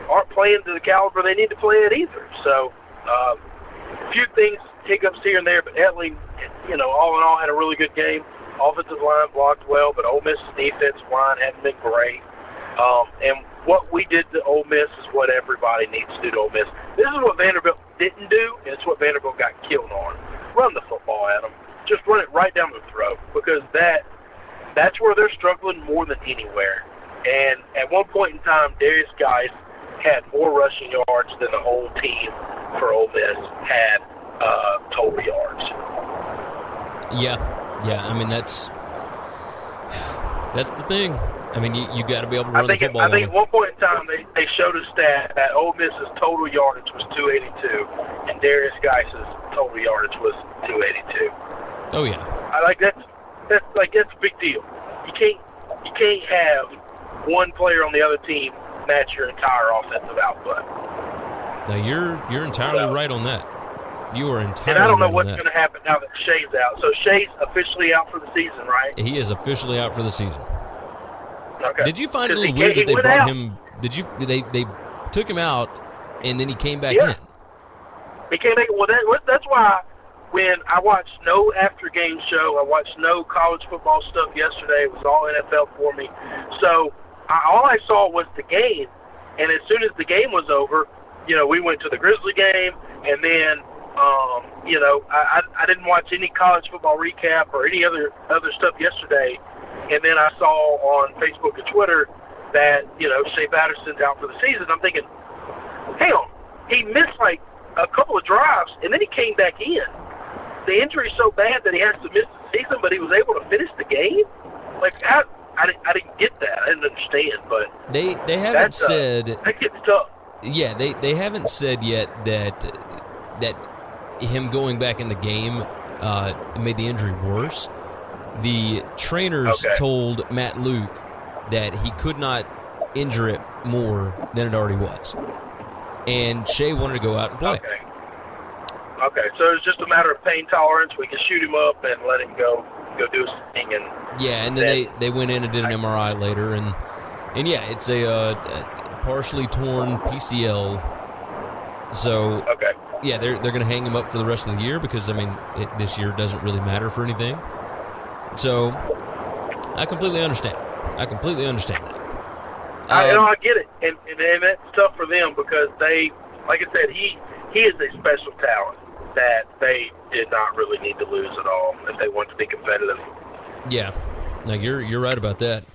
[0.09, 2.27] aren't playing to the caliber they need to play at either.
[2.43, 2.73] So,
[3.05, 6.17] uh, a few things, hiccups here and there, but Etling,
[6.69, 8.23] you know, all in all, had a really good game.
[8.61, 12.21] Offensive line blocked well, but Ole Miss's defensive line hadn't been great.
[12.79, 16.37] Um, and what we did to Ole Miss is what everybody needs to do to
[16.37, 16.69] Ole Miss.
[16.97, 20.17] This is what Vanderbilt didn't do, and it's what Vanderbilt got killed on.
[20.55, 21.53] Run the football at them.
[21.87, 24.05] Just run it right down the throat because that
[24.75, 26.85] that's where they're struggling more than anywhere.
[27.25, 29.53] And at one point in time, Derrius Guice
[30.03, 32.29] had more rushing yards than the whole team
[32.79, 33.97] for Ole Miss had
[34.41, 35.63] uh, total yards.
[37.17, 37.37] Yeah,
[37.87, 38.05] yeah.
[38.05, 38.69] I mean that's
[40.55, 41.13] that's the thing.
[41.55, 43.01] I mean, you, you got to be able to run I think, the football.
[43.03, 46.11] I think at one point in time they, they showed a stat that Ole Miss's
[46.19, 50.35] total yardage was 282, and Derrius Guice's total yardage was
[50.67, 51.31] 282.
[51.93, 52.19] Oh yeah.
[52.51, 52.99] I like that's
[53.47, 54.63] that's like that's a big deal.
[55.05, 55.39] You can't
[55.85, 56.65] you can't have
[57.27, 58.51] one player on the other team
[58.87, 60.63] match your entire offensive output.
[61.69, 63.47] Now you're you're entirely so, right on that.
[64.13, 64.75] You are entirely.
[64.75, 66.79] And I don't know what's going to happen now that Shea's out.
[66.81, 68.97] So Shea's officially out for the season, right?
[68.97, 70.41] He is officially out for the season.
[71.69, 71.83] Okay.
[71.83, 73.29] Did you find it a little weird that they brought out.
[73.29, 73.57] him?
[73.81, 74.07] Did you?
[74.19, 74.65] They they
[75.11, 75.79] took him out
[76.23, 77.11] and then he came back yeah.
[77.11, 77.15] in.
[78.31, 78.67] He came back.
[78.73, 79.81] Well, that, that's why
[80.31, 84.89] when I watched no after game show, I watched no college football stuff yesterday.
[84.89, 86.09] It was all NFL for me.
[86.59, 86.91] So
[87.29, 88.87] I, all I saw was the game,
[89.37, 90.87] and as soon as the game was over,
[91.27, 92.73] you know, we went to the Grizzly game,
[93.05, 93.61] and then
[93.97, 98.11] um, you know, I, I, I didn't watch any college football recap or any other
[98.29, 99.39] other stuff yesterday
[99.89, 102.09] and then I saw on Facebook and Twitter
[102.53, 104.65] that, you know, Shea Patterson's out for the season.
[104.69, 105.05] I'm thinking,
[106.01, 106.29] hang on,
[106.69, 107.41] he missed like
[107.77, 109.85] a couple of drives, and then he came back in.
[110.65, 113.37] The injury's so bad that he has to miss the season, but he was able
[113.37, 114.25] to finish the game.
[114.81, 115.23] Like, how?
[115.57, 116.63] I, I didn't get that.
[116.63, 120.09] I didn't understand, but they they haven't uh, said that gets tough.
[120.43, 122.59] Yeah, they they haven't said yet that
[123.39, 123.55] that
[124.19, 125.63] him going back in the game
[125.99, 127.69] uh, made the injury worse.
[128.41, 129.73] The trainers Okay.
[129.75, 131.01] told Matt Luke
[131.51, 132.45] that he could not
[132.95, 135.15] injure it more than it already was,
[136.07, 137.53] and Shea wanted to go out and play.
[137.55, 137.67] Okay.
[139.03, 140.91] Okay, so it's just a matter of pain tolerance.
[140.97, 142.65] We can shoot him up and let him go
[142.97, 145.71] go do his thing, and Yeah, and then they, they went in and did an
[145.71, 146.73] MRI later, and
[147.35, 150.81] and yeah, it's a, uh, a partially torn PCL.
[151.93, 152.71] So okay,
[153.03, 155.09] yeah, they're they're going to hang him up for the rest of the year because
[155.09, 157.37] I mean it, this year doesn't really matter for anything.
[158.37, 158.69] So
[159.75, 160.57] I completely understand.
[160.97, 161.95] I completely understand that.
[162.89, 165.69] I, you know, Um, I get it, and, and and that's tough for them because
[165.79, 166.11] they,
[166.47, 167.17] like I said, he
[167.53, 168.79] he is a special talent
[169.15, 172.45] that they did not really need to lose at all if they want to be
[172.45, 172.97] competitive.
[173.69, 173.91] Yeah,
[174.45, 175.65] no, you're you're right about that.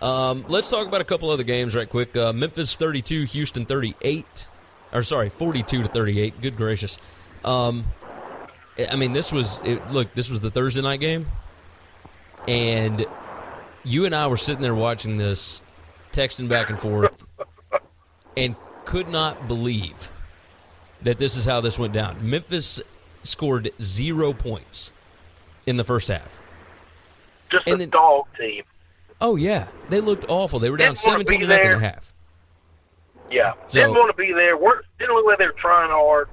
[0.00, 2.16] Um, let's talk about a couple other games right quick.
[2.16, 4.47] Uh, Memphis 32, Houston 38,
[4.92, 6.40] or sorry, 42 to 38.
[6.40, 6.98] Good gracious.
[7.44, 7.84] Um,
[8.90, 10.14] I mean, this was it, look.
[10.14, 11.26] This was the Thursday night game,
[12.46, 13.04] and
[13.84, 15.62] you and I were sitting there watching this,
[16.12, 17.26] texting back and forth,
[18.36, 20.10] and could not believe
[21.02, 22.28] that this is how this went down.
[22.28, 22.80] Memphis
[23.22, 24.92] scored zero points
[25.66, 26.40] in the first half.
[27.50, 28.62] Just And a then- dog team.
[29.20, 30.60] Oh yeah, they looked awful.
[30.60, 31.74] They were down seventeen be to nothing there.
[31.74, 32.12] at half.
[33.30, 34.56] Yeah, So- didn't want to be there.
[34.56, 36.28] Work, didn't look like they were trying hard.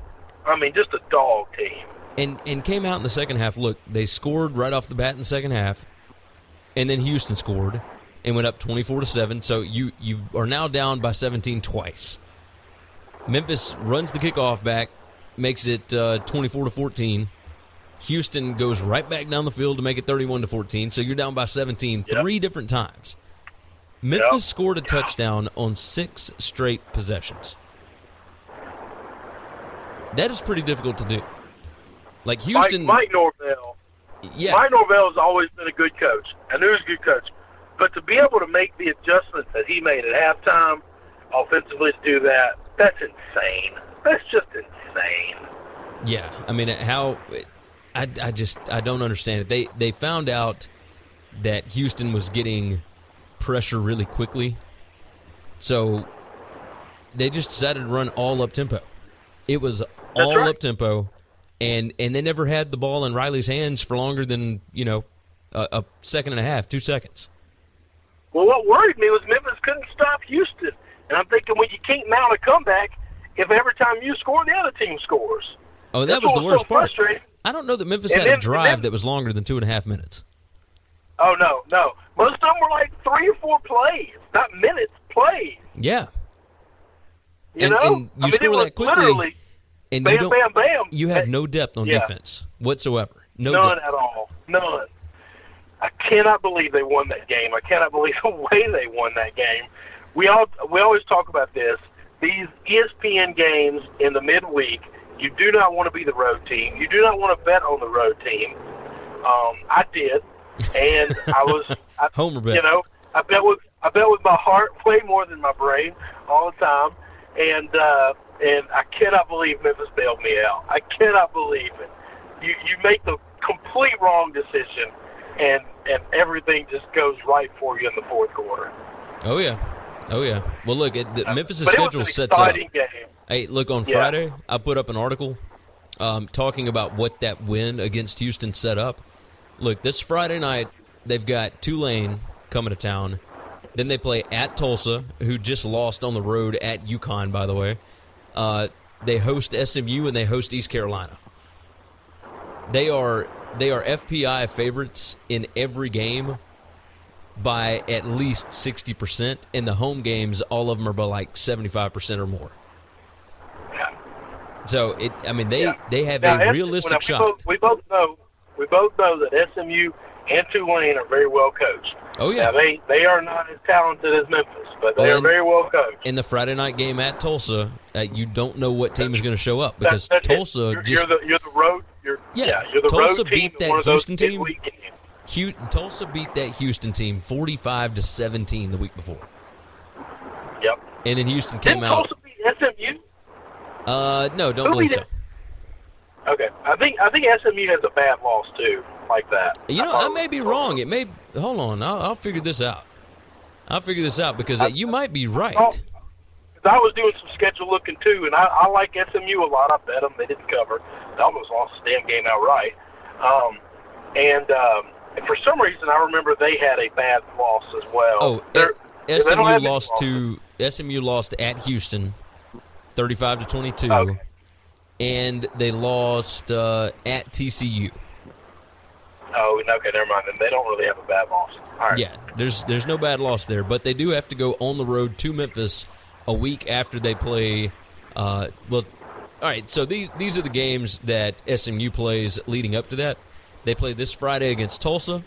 [0.46, 1.86] I mean, just a dog team.
[2.18, 3.58] and and came out in the second half.
[3.58, 5.86] Look, they scored right off the bat in the second half,
[6.76, 7.82] and then Houston scored
[8.24, 9.42] and went up twenty four to seven.
[9.42, 12.20] So you you are now down by seventeen twice.
[13.28, 14.90] Memphis runs the kickoff back,
[15.36, 17.30] makes it uh, twenty four to fourteen.
[18.02, 20.92] Houston goes right back down the field to make it thirty one to fourteen.
[20.92, 22.22] So you're down by seventeen Yep.
[22.22, 23.16] three different times.
[24.06, 24.42] Memphis Yep.
[24.42, 27.56] scored a touchdown on six straight possessions.
[30.16, 31.22] That is pretty difficult to do.
[32.24, 33.78] Like Houston, Mike, Mike Norvell.
[34.36, 36.28] yeah, Mike Norvell has always been a good coach.
[36.52, 37.30] I knew he was a good coach.
[37.80, 40.82] But to be able to make the adjustments that he made at halftime,
[41.34, 43.74] offensively to do that, that's insane.
[44.04, 45.36] That's just insane.
[46.06, 46.32] yeah.
[46.48, 47.18] I mean, how?
[47.96, 49.50] I, I just I don't understand it.
[49.50, 50.68] They they found out
[51.42, 52.82] that Houston was getting
[53.46, 54.58] pressure really quickly,
[55.60, 56.06] so
[57.14, 58.80] they just decided to run all up tempo.
[59.48, 59.84] It was
[60.16, 60.50] all right.
[60.50, 61.10] up tempo,
[61.62, 65.06] and and they never had the ball in Riley's hands for longer than you know
[65.52, 67.30] a, a second and a half, two seconds.
[68.34, 70.72] Well, what worried me was Memphis couldn't stop Houston.
[71.08, 72.98] And I'm thinking, well, you can't mount a comeback
[73.38, 75.56] if every time you score, the other team scores.
[75.94, 76.92] Oh, that That's was the worst so part.
[77.46, 79.44] I don't know that Memphis And had then- a drive then- that was longer than
[79.44, 80.24] two and a half minutes.
[81.20, 81.94] Oh, no, no.
[82.18, 85.58] Most of them were like three or four plays, not minutes, plays.
[85.76, 86.08] Yeah,
[87.54, 87.82] You And- know?
[87.82, 89.36] and you I mean, score it was that quickly, literally
[89.92, 90.30] and bam, you don't.
[90.30, 90.84] bam, bam.
[90.92, 92.00] You have no depth on Yeah.
[92.00, 93.26] defense whatsoever.
[93.38, 93.88] No None depth.
[93.88, 94.30] at all.
[94.48, 94.88] None.
[95.82, 97.54] I cannot believe they won that game.
[97.54, 99.66] I cannot believe the way they won that game.
[100.16, 101.78] We all we always talk about this.
[102.22, 104.82] These ESPN games in the midweek,
[105.20, 106.76] you do not want to be the road team.
[106.78, 108.56] You do not want to bet on the road team.
[109.26, 110.24] Um, I did,
[110.76, 111.66] and I was
[112.00, 112.56] I, Homer bet.
[112.56, 115.94] You know, I bet with I bet with my heart way more than my brain
[116.28, 116.90] all the time,
[117.38, 118.14] and uh,
[118.44, 120.66] and I cannot believe Memphis bailed me out.
[120.70, 121.90] I cannot believe it.
[122.42, 124.92] You you make the complete wrong decision,
[125.40, 128.72] and and everything just goes right for you in the fourth quarter.
[129.24, 129.58] Oh yeah,
[130.12, 130.42] oh yeah.
[130.66, 132.56] Well, look, it, the Memphis' Uh, but schedule it was an sets up.
[132.56, 132.70] game.
[133.28, 133.94] Hey, look on Yeah.
[133.94, 134.34] Friday.
[134.48, 135.38] I put up an article
[136.00, 139.02] um, talking about what that win against Houston set up.
[139.60, 140.68] Look, this Friday night
[141.06, 143.20] they've got Tulane coming to town.
[143.76, 147.54] Then they play at Tulsa, who just lost on the road at UConn, by the
[147.54, 147.78] way.
[148.34, 148.70] Uh,
[149.04, 151.18] they host SMU and they host East Carolina.
[152.72, 156.38] They are they are FPI favorites in every game
[157.38, 159.46] by at least sixty percent.
[159.54, 162.52] In the home games, all of them are by like seventy five percent or more.
[163.74, 163.96] Yeah.
[164.66, 165.74] So it, I mean, they Yeah.
[165.92, 167.20] they have Now, a realistic now, shot.
[167.20, 168.18] Both, we both know
[168.58, 169.92] we both know that SMU
[170.30, 171.96] and Tulane are very well coached.
[172.20, 175.22] Oh yeah, Now they they are not as talented as Memphis, but they Well, are
[175.22, 176.06] very well coached.
[176.06, 179.34] in the Friday night game at Tulsa, uh, you don't know what team is going
[179.34, 180.36] to show up because That's- that's.
[180.36, 181.84] Tulsa you're, just you're the you're the road.
[182.04, 184.40] You're, Yeah, yeah, you're the Tulsa road beat that one of those Houston team.
[184.40, 184.72] midweek games.
[185.58, 189.18] Hu- Tulsa beat that Houston team forty five to seventeen the week before,
[190.62, 190.80] Yep.
[191.06, 192.08] and then Houston came Didn't out.
[192.08, 193.00] Tulsa beat SMU?
[193.92, 195.04] Uh, no, don't Who believe so.
[196.28, 199.58] Okay, I think I think SMU has a bad loss too, like that.
[199.70, 200.80] You know, thought I may be wrong.
[200.80, 201.06] It may.
[201.38, 202.84] Hold on, I'll, I'll figure this out.
[203.68, 205.56] I'll figure this out because uh, you might be right.
[205.58, 205.82] Oh, 'cause
[206.66, 209.72] I was doing some schedule looking too, and I, I like SMU a lot.
[209.72, 210.80] I bet them they didn't cover.
[211.16, 212.74] They almost lost the damn game outright.
[213.22, 213.58] Um,
[214.16, 218.18] and um, And for some reason, I remember they had a bad loss as well.
[218.22, 218.74] Oh, They're-
[219.10, 222.14] eh, SMU lost to SMU lost at Houston,
[222.96, 224.20] thirty-five to twenty-two, Okay.
[225.00, 227.92] And they lost uh, at TCU.
[229.38, 230.24] Oh, okay, never mind.
[230.28, 231.52] Then they don't really have a bad loss.
[231.80, 231.98] All right.
[231.98, 234.86] Yeah, there's there's no bad loss there, but they do have to go on the
[234.86, 235.88] road to Memphis
[236.28, 237.72] a week after they play.
[238.16, 238.84] Uh, well,
[239.42, 239.70] all right.
[239.70, 243.18] So these these are the games that SMU plays leading up to that.
[243.66, 245.24] They play this Friday against Tulsa.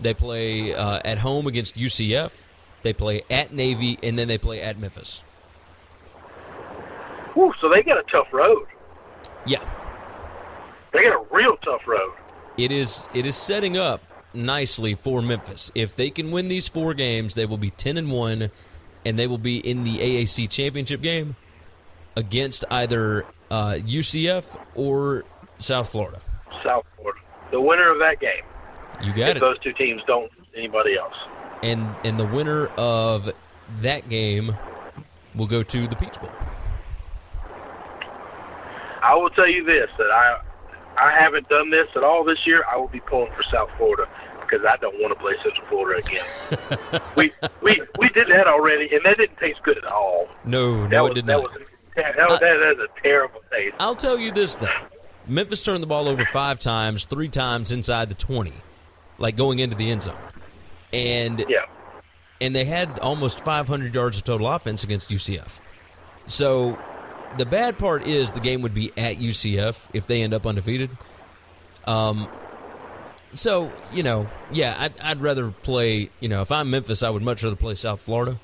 [0.00, 2.46] They play uh, at home against UCF.
[2.82, 5.22] They play at Navy, and then they play at Memphis.
[7.34, 8.66] Whew, so they got a tough road.
[9.46, 9.60] Yeah,
[10.92, 12.12] They got a real tough road.
[12.56, 14.02] it is it is setting up
[14.34, 15.70] nicely for Memphis.
[15.74, 18.50] If they can win these four games, they will be ten and one,
[19.04, 21.36] and they will be in the AAC championship game
[22.16, 25.24] against either uh, UCF or
[25.58, 26.20] South Florida.
[26.64, 27.20] South Florida.
[27.52, 28.42] The winner of that game.
[29.02, 29.40] You got if it.
[29.40, 31.14] those two teams don't anybody else.
[31.62, 33.30] And and the winner of
[33.82, 34.56] that game
[35.34, 36.30] will go to the Peach Bowl.
[39.06, 40.40] I will tell you this that I
[40.98, 42.64] I haven't done this at all this year.
[42.72, 44.08] I will be pulling for South Florida
[44.40, 47.00] because I don't want to play Central Florida again.
[47.16, 47.32] we
[47.62, 50.28] we we did that already, and that didn't taste good at all.
[50.44, 51.42] No, That no, was, it did that not.
[51.42, 51.52] Was,
[51.96, 53.76] that, was, that, that is a terrible taste.
[53.78, 54.66] I'll tell you this though.
[55.26, 58.52] Memphis turned the ball over five times, three times inside the twenty,
[59.18, 60.16] like going into the end zone,
[60.92, 61.64] and Yeah.
[62.40, 65.58] and they had almost 500 yards of total offense against UCF.
[66.26, 66.78] So
[67.38, 70.90] the bad part is the game would be at UCF if they end up undefeated.
[71.86, 72.28] Um,
[73.32, 76.10] so you know, yeah, I'd, I'd rather play.
[76.20, 78.40] You know, if I'm Memphis, I would much rather play South Florida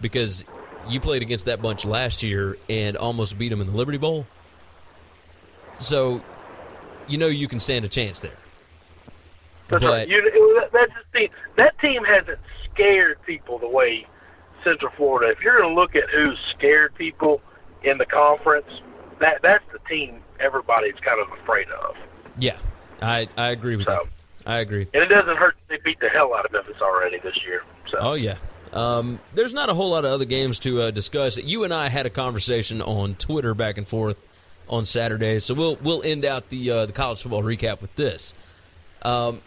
[0.00, 0.44] because
[0.88, 4.26] you played against that bunch last year and almost beat them in the Liberty Bowl.
[5.78, 6.22] So
[7.08, 8.36] you know you can stand a chance there.
[9.68, 10.08] That's but right.
[10.08, 11.28] You, that's the.
[11.56, 12.38] That team hasn't
[12.72, 14.06] scared people the way
[14.64, 15.32] Central Florida.
[15.32, 17.40] If you're going to look at who's scared people
[17.82, 18.66] in the conference,
[19.20, 21.96] that that's the team everybody's kind of afraid of.
[22.38, 22.58] yeah,
[23.02, 24.02] I I agree with So- that.
[24.46, 24.86] I agree.
[24.94, 27.62] And it doesn't hurt that they beat the hell out of Memphis already this year.
[27.90, 28.36] So Oh yeah.
[28.72, 31.36] Um, there's not a whole lot of other games to uh, discuss.
[31.36, 34.16] You and I had a conversation on Twitter back and forth
[34.68, 38.32] on Saturday, so we'll we'll end out the uh, the college football recap with this.
[39.02, 39.42] Um,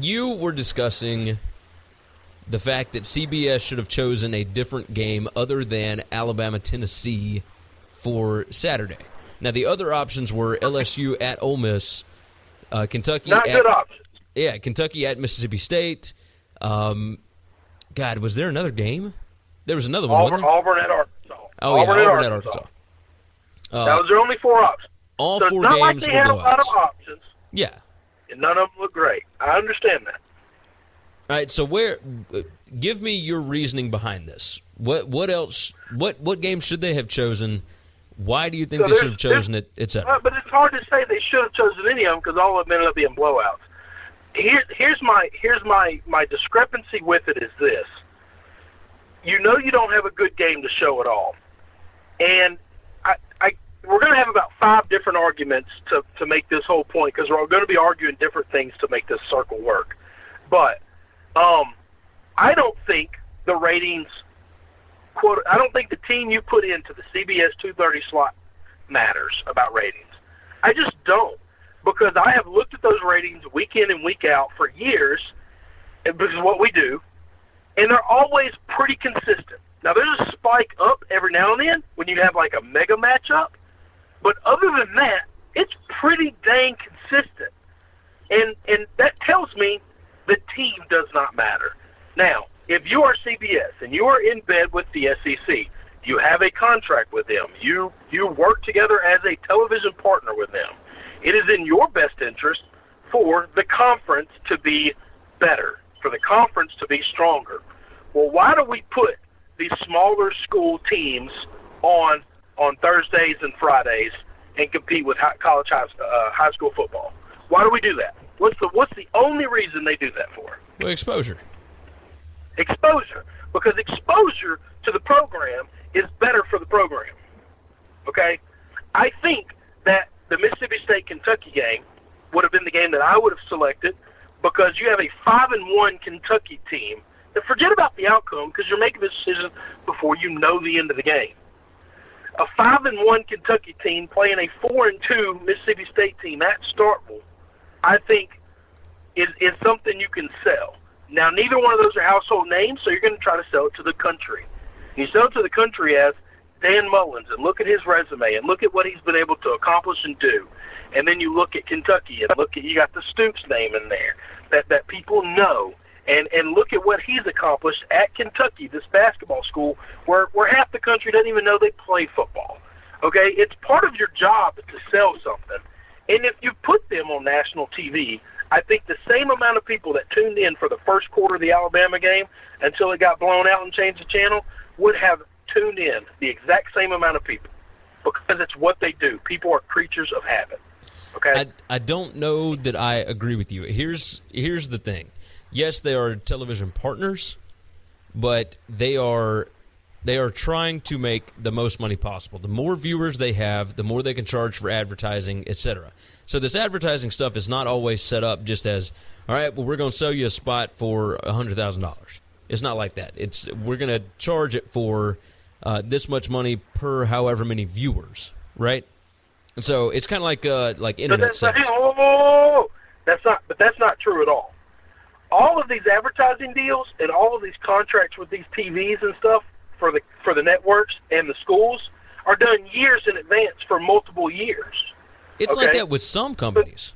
[0.00, 1.38] you were discussing
[2.50, 7.42] the fact that CBS should have chosen a different game other than Alabama Tennessee
[7.92, 8.96] for Saturday.
[9.40, 12.04] Now the other options were LSU at Ole Miss,
[12.72, 14.06] uh, Kentucky not at good options.
[14.34, 16.12] yeah, Kentucky at Mississippi State.
[16.60, 17.18] Um,
[17.94, 19.14] God, was there another game?
[19.66, 20.22] There was another one.
[20.22, 20.44] Auburn?
[20.44, 21.34] Auburn at Arkansas.
[21.62, 22.58] Oh Auburn yeah, at Auburn at Arkansas.
[22.60, 22.70] Arkansas.
[23.72, 24.90] Uh, that was their only four options.
[25.18, 27.20] all so four not like games they were had a lot of options,
[27.52, 27.74] Yeah.
[28.30, 29.24] and none of them look great.
[29.40, 30.20] I understand that.
[31.30, 31.50] All right.
[31.50, 31.98] So where?
[32.32, 32.40] Uh,
[32.78, 34.60] give me your reasoning behind this.
[34.76, 35.08] What?
[35.08, 35.72] What else?
[35.94, 36.20] What?
[36.20, 37.62] What game should they have chosen?
[38.16, 39.70] Why do you think So they should have chosen it?
[39.78, 40.20] Uh, Etc.
[40.22, 42.66] but it's hard to say they should have chosen any of them because all of
[42.66, 43.62] them ended up being blowouts.
[44.34, 47.86] Here, here's my here's my my discrepancy with it is this:
[49.24, 51.36] you know you don't have a good game to show at all,
[52.18, 52.58] and
[53.04, 53.50] I, I
[53.84, 57.30] we're going to have about five different arguments to to make this whole point because
[57.30, 59.96] we're all going to be arguing different things to make this circle work.
[60.50, 60.80] But
[61.36, 61.74] um,
[62.36, 63.10] I don't think
[63.46, 64.08] the ratings
[65.14, 65.38] quote.
[65.50, 68.34] I don't think the team you put into the CBS 230 slot
[68.88, 70.04] matters about ratings.
[70.62, 71.38] I just don't
[71.84, 75.20] because I have looked at those ratings week in and week out for years,
[76.04, 77.00] because what we do,
[77.76, 79.60] and they're always pretty consistent.
[79.84, 82.94] Now there's a spike up every now and then when you have like a mega
[82.94, 83.48] matchup,
[84.22, 87.52] but other than that, it's pretty dang consistent,
[88.30, 89.80] and and that tells me
[90.28, 91.72] the team does not matter.
[92.16, 95.56] Now, if you are CBS and you are in bed with the SEC,
[96.04, 97.46] you have a contract with them.
[97.60, 100.76] You you work together as a television partner with them.
[101.22, 102.62] It is in your best interest
[103.10, 104.92] for the conference to be
[105.40, 107.62] better, for the conference to be stronger.
[108.14, 109.16] Well, why do we put
[109.58, 111.32] these smaller school teams
[111.82, 112.22] on
[112.56, 114.12] on Thursdays and Fridays
[114.56, 117.12] and compete with high, college high, uh, high school football?
[117.48, 118.14] Why do we do that?
[118.38, 120.58] What's the what's the only reason they do that for?
[120.80, 121.36] Well, exposure.
[122.56, 127.14] exposure because exposure to the program is better for the program.
[128.08, 128.38] Okay?
[128.94, 129.48] I think
[129.84, 131.82] that the Mississippi State Kentucky game
[132.32, 133.94] would have been the game that I would have selected
[134.42, 137.00] because you have a 5 and 1 Kentucky team.
[137.34, 139.50] And forget about the outcome because you're making the decision
[139.86, 141.34] before you know the end of the game.
[142.38, 146.58] A 5 and 1 Kentucky team playing a 4 and 2 Mississippi State team at
[146.62, 147.22] Starkville,
[147.84, 148.40] I think
[149.16, 150.76] is is something you can sell.
[151.10, 153.66] Now, neither one of those are household names, so you're going to try to sell
[153.66, 154.44] it to the country.
[154.96, 156.12] You sell it to the country as
[156.60, 159.50] Dan Mullins, and look at his resume, and look at what he's been able to
[159.50, 160.46] accomplish and do.
[160.94, 163.88] And then you look at Kentucky, and look at you got the Stoops name in
[163.88, 164.16] there
[164.50, 165.72] that that people know,
[166.06, 170.70] and and look at what he's accomplished at Kentucky, this basketball school, where where half
[170.72, 172.58] the country doesn't even know they play football.
[173.02, 175.62] Okay, it's part of your job to sell something,
[176.08, 179.92] and if you put them on national TV, I think the same amount of people
[179.94, 182.24] that tuned in for the first quarter of the Alabama game
[182.62, 184.44] until it got blown out and changed the channel
[184.78, 187.50] would have tuned in the exact same amount of people
[188.04, 189.18] because it's what they do.
[189.24, 190.60] People are creatures of habit.
[191.16, 191.32] Okay.
[191.68, 193.64] I, I don't know that I agree with you.
[193.64, 195.10] Here's here's the thing.
[195.50, 197.38] Yes, they are television partners,
[198.14, 199.48] but they are
[200.04, 202.38] they are trying to make the most money possible.
[202.38, 205.92] The more viewers they have, the more they can charge for advertising, etc.
[206.26, 208.92] So this advertising stuff is not always set up just as,
[209.28, 212.20] all right, well we're going to sell you a spot for hundred thousand dollars.
[212.48, 213.12] It's not like that.
[213.16, 215.18] It's we're going to charge it for
[215.62, 218.86] uh, this much money per however many viewers, right?
[219.56, 222.70] And so it's kind of like uh, like internet but that's, oh,
[223.04, 223.42] that's not.
[223.48, 224.54] But that's not true at all.
[225.30, 229.42] All of these advertising deals and all of these contracts with these TVs and stuff
[229.78, 231.80] for the for the networks and the schools
[232.26, 234.74] are done years in advance for multiple years.
[235.38, 235.66] It's okay?
[235.66, 236.94] like that with some companies,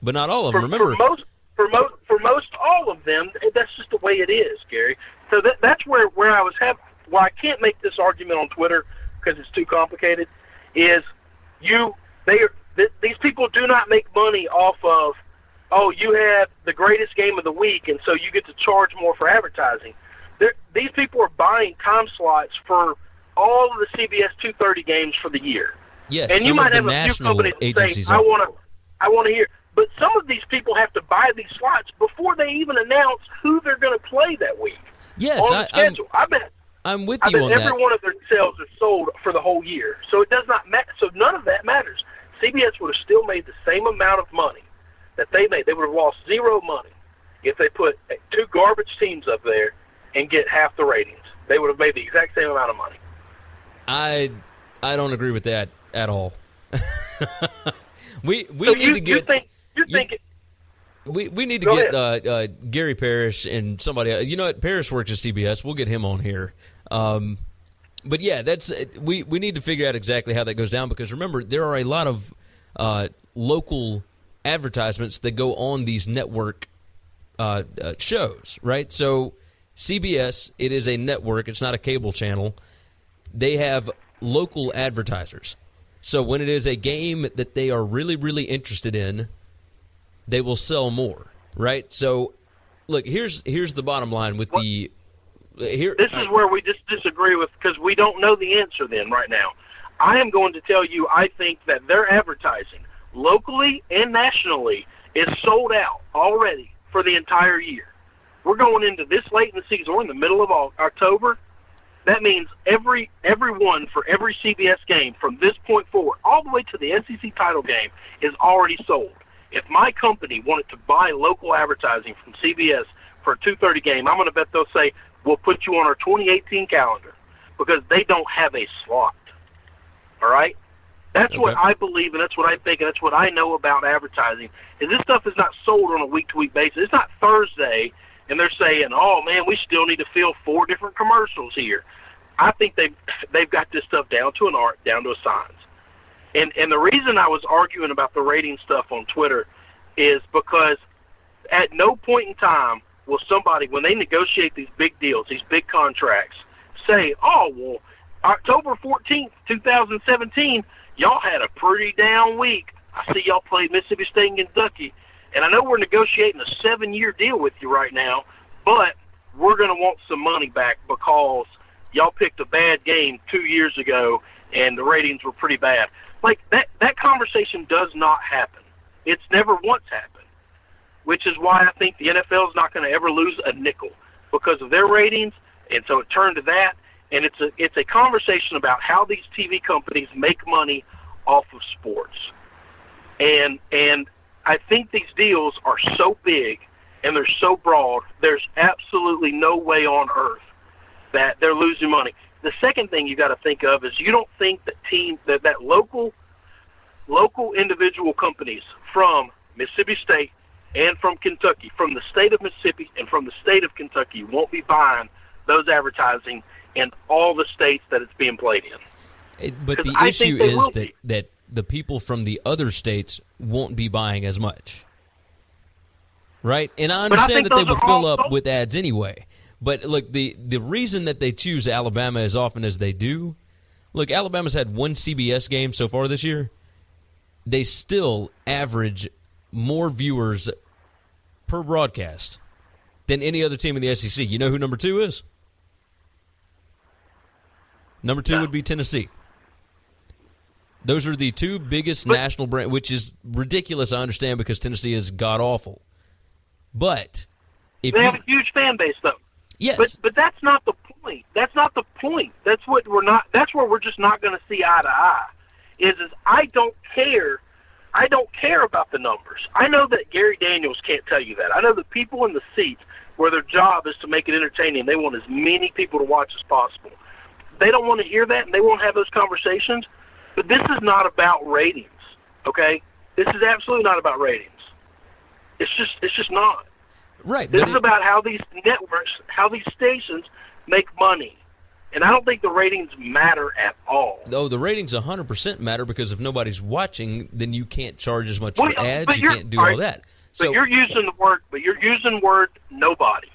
[0.00, 0.62] but, but not all of them.
[0.62, 1.24] For, Remember, for most
[1.56, 4.96] for most for most all of them, that's just the way it is, Gary.
[5.30, 6.82] So that that's where where I was having.
[7.08, 8.84] Why I can't make this argument on Twitter
[9.18, 10.28] because it's too complicated.
[10.74, 11.02] Is
[11.60, 11.94] you
[12.26, 15.14] they are th- these people do not make money off of
[15.72, 18.90] oh you had the greatest game of the week and so you get to charge
[19.00, 19.94] more for advertising.
[20.74, 22.94] These people are buying time slots for
[23.36, 25.74] all of the CBS 230 games for the year.
[26.10, 28.58] Yes, and you might have a few companies agencies say, "I want to,
[29.00, 32.34] I want to hear." But some of these people have to buy these slots before
[32.34, 34.78] they even announce who they're going to play that week.
[35.16, 36.08] Yes, on I, schedule.
[36.12, 36.50] I'm, I bet.
[36.84, 37.78] I'm with you I bet on every that.
[37.78, 40.92] one of their sales are sold for the whole year, so it does not matter.
[40.98, 42.02] So none of that matters.
[42.42, 44.62] CBS would have still made the same amount of money
[45.16, 45.66] that they made.
[45.66, 46.90] They would have lost zero money
[47.42, 47.98] if they put
[48.30, 49.74] two garbage teams up there
[50.14, 51.18] and get half the ratings.
[51.48, 52.96] They would have made the exact same amount of money.
[53.86, 54.30] I
[54.82, 56.32] I don't agree with that at all.
[58.22, 59.16] we we so need you, to get.
[59.16, 60.20] You think, you think
[61.06, 64.10] we we need to get uh, uh, Gary Parrish and somebody.
[64.24, 64.60] You know what?
[64.60, 65.64] Parrish works at CBS.
[65.64, 66.52] We'll get him on here.
[66.90, 67.38] Um,
[68.04, 71.12] but yeah, that's we we need to figure out exactly how that goes down because
[71.12, 72.32] remember there are a lot of
[72.76, 74.04] uh, local
[74.44, 76.68] advertisements that go on these network
[77.38, 78.92] uh, uh, shows, right?
[78.92, 79.34] So
[79.78, 81.48] CBS, it is a network.
[81.48, 82.56] It's not a cable channel.
[83.32, 83.88] They have
[84.20, 85.56] local advertisers.
[86.02, 89.28] So when it is a game that they are really really interested in,
[90.26, 91.90] they will sell more, right?
[91.92, 92.34] So
[92.88, 94.90] look, here's here's the bottom line with the
[95.56, 98.88] here this is uh, where we just disagree with because we don't know the answer
[98.88, 99.52] then right now.
[100.00, 102.80] I am going to tell you I think that their advertising
[103.14, 107.86] locally and nationally is sold out already for the entire year.
[108.48, 109.92] We're going into this late in the season.
[109.94, 111.36] We're in the middle of October.
[112.06, 116.62] That means every everyone for every CBS game from this point forward, all the way
[116.72, 117.90] to the SEC title game,
[118.22, 119.12] is already sold.
[119.52, 122.86] If my company wanted to buy local advertising from CBS
[123.22, 124.92] for a 2:30 game, I'm going to bet they'll say
[125.24, 127.14] we'll put you on our 2018 calendar
[127.58, 129.14] because they don't have a slot.
[130.22, 130.56] All right,
[131.12, 133.84] that's what I believe, and that's what I think, and that's what I know about
[133.84, 134.48] advertising.
[134.80, 136.84] Is this stuff is not sold on a week-to-week basis.
[136.84, 137.92] It's not Thursday,
[138.28, 141.84] and they're saying, "Oh man, we still need to fill four different commercials here."
[142.38, 142.94] I think they've
[143.32, 145.58] they've got this stuff down to an art, down to a science.
[146.34, 149.46] And and the reason I was arguing about the rating stuff on Twitter
[149.96, 150.76] is because
[151.50, 155.66] at no point in time will somebody when they negotiate these big deals, these big
[155.66, 156.36] contracts,
[156.86, 157.78] say, "Oh, well,
[158.24, 160.64] October 14th, 2017,
[160.96, 162.74] y'all had a pretty down week.
[162.94, 164.92] I see y'all played Mississippi State and Kentucky,
[165.38, 168.24] and I know we're negotiating a 7-year deal with you right now,
[168.64, 168.94] but
[169.38, 171.46] we're going to want some money back because
[171.92, 174.20] y'all picked a bad game 2 years ago
[174.52, 175.88] and the ratings were pretty bad."
[176.22, 178.62] Like that that conversation does not happen.
[179.06, 180.18] It's never once happened
[181.08, 183.88] which is why I think the NFL is not going to ever lose a nickel
[184.30, 185.32] because of their ratings.
[185.70, 186.74] And so it turned to that,
[187.10, 190.84] and it's a it's a conversation about how these TV companies make money
[191.26, 192.18] off of sports.
[193.18, 194.06] And and
[194.48, 196.58] I think these deals are so big
[197.04, 198.02] and they're so broad.
[198.22, 200.42] There's absolutely no way on earth
[201.12, 202.12] that they're losing money.
[202.42, 205.42] The second thing you got to think of is you don't think that team that
[205.42, 206.14] that local
[207.08, 210.30] local individual companies from Mississippi State,
[210.74, 214.50] and from Kentucky, from the state of Mississippi and from the state of Kentucky, won't
[214.50, 215.08] be buying
[215.46, 216.42] those advertising
[216.74, 219.52] in all the states that it's being played in.
[219.66, 220.94] But the I issue is that, be.
[221.04, 224.84] that the people from the other states won't be buying as much.
[226.42, 226.70] Right?
[226.78, 229.26] And I But I understand that they will fill up with ads anyway.
[229.60, 233.34] But look, the, the reason that they choose Alabama as often as they do,
[233.92, 236.50] look, Alabama's had one CBS game so far this year.
[237.46, 239.08] They still average
[239.50, 240.50] more viewers
[241.46, 242.38] per broadcast
[243.06, 244.28] than any other team in the SEC.
[244.28, 245.22] You know who number two is?
[248.02, 249.08] Number two would be Tennessee.
[250.88, 253.92] Those are the two biggest national brands, which is ridiculous.
[253.92, 255.82] I understand because Tennessee is god awful,
[256.72, 257.26] but
[257.82, 259.12] if They you, have a huge fan base, though.
[259.58, 260.72] yes, But but that's not the
[261.02, 261.26] point.
[261.34, 262.32] That's not the point.
[262.46, 263.24] That's what we're not.
[263.34, 265.26] That's where we're just not going to see eye to eye.
[265.78, 267.42] Is is I don't care.
[267.92, 269.46] I don't care about the numbers.
[269.54, 271.54] I know that Gary Danielson can't tell you that.
[271.54, 272.80] I know the people in the seats
[273.16, 276.32] where their job is to make it entertaining, they want as many people to watch
[276.34, 276.92] as possible.
[277.60, 279.84] They don't want to hear that, and they won't have those conversations.
[280.38, 281.88] But this is not about ratings.
[282.46, 282.80] Okay,
[283.16, 284.52] this is absolutely not about ratings.
[285.58, 286.64] It's just it's just not.
[287.24, 287.50] right.
[287.50, 290.24] This is it- about how these networks, how these stations
[290.68, 291.36] make money.
[291.92, 294.20] And I don't think the ratings matter at all.
[294.32, 298.58] oh, the ratings 100% matter because if nobody's watching, then you can't charge as much
[298.58, 299.18] Well, for ads.
[299.18, 300.02] You can't do all that.
[300.02, 303.28] But So you're using the word, but you're using word nobody.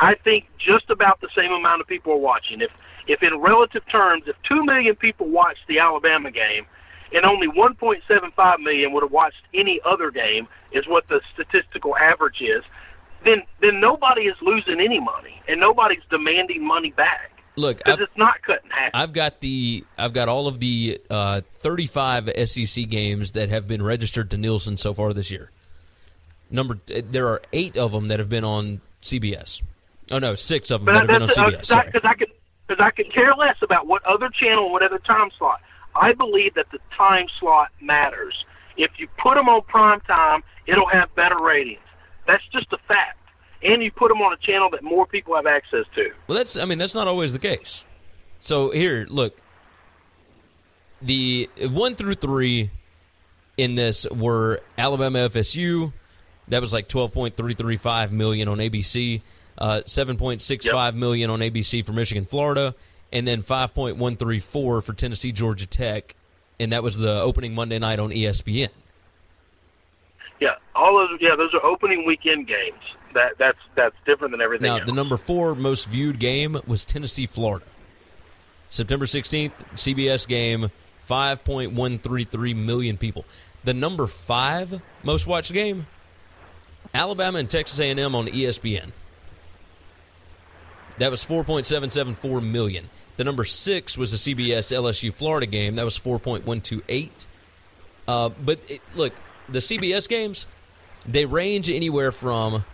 [0.00, 2.62] I think just about the same amount of people are watching.
[2.62, 2.70] If
[3.08, 6.66] if in relative terms, if two million people watched the Alabama game,
[7.12, 12.40] and only 1.75 million would have watched any other game, is what the statistical average
[12.40, 12.62] is.
[13.24, 18.00] Then then nobody is losing any money, and nobody's demanding money back look, because I've,
[18.00, 18.90] it's not cut in half.
[18.94, 23.82] I've got the I've got all of the uh, 35 SEC games that have been
[23.82, 25.50] registered to Nielsen so far this year.
[26.50, 29.62] Number there are eight of them that have been on CBS.
[30.10, 31.84] Oh no, six of them that have been on CBS.
[31.86, 32.30] Because I could,
[32.68, 35.60] because I could care less about what other channel what other time slot.
[35.96, 38.44] I believe that the time slot matters.
[38.76, 41.80] If you put them on prime time, it'll have better ratings.
[42.26, 43.18] That's just a fact.
[43.62, 46.10] And you put them on a channel that more people have access to.
[46.28, 47.84] Well, that's I mean that's not always the case.
[48.40, 49.36] So here, look,
[51.02, 52.70] the one through three
[53.56, 55.92] in this were Alabama FSU.
[56.48, 59.22] That was like twelve point three three five million on ABC,
[59.58, 62.74] uh, seven point six five million on ABC for Michigan, Florida,
[63.12, 66.14] and then five point one three four for Tennessee, Georgia Tech,
[66.60, 68.68] and that was the opening Monday night on ESPN.
[70.40, 71.18] Yeah, all those.
[71.20, 72.94] Yeah, those are opening weekend games.
[73.14, 74.86] That that's that's different than everything Now, else.
[74.86, 77.64] the number four most viewed game was Tennessee, Florida.
[78.70, 80.70] September 16th, CBS game,
[81.08, 83.24] 5.133 million people.
[83.64, 85.86] The number five most watched game,
[86.92, 88.90] Alabama and Texas A&M on E ESPN.
[90.98, 92.90] That was 4.774 million.
[93.16, 95.76] The number six was the CBS LSU Florida game.
[95.76, 97.26] That was 4.128.
[98.06, 99.12] Uh, but it, look,
[99.48, 100.46] the CBS games,
[101.06, 102.64] they range anywhere from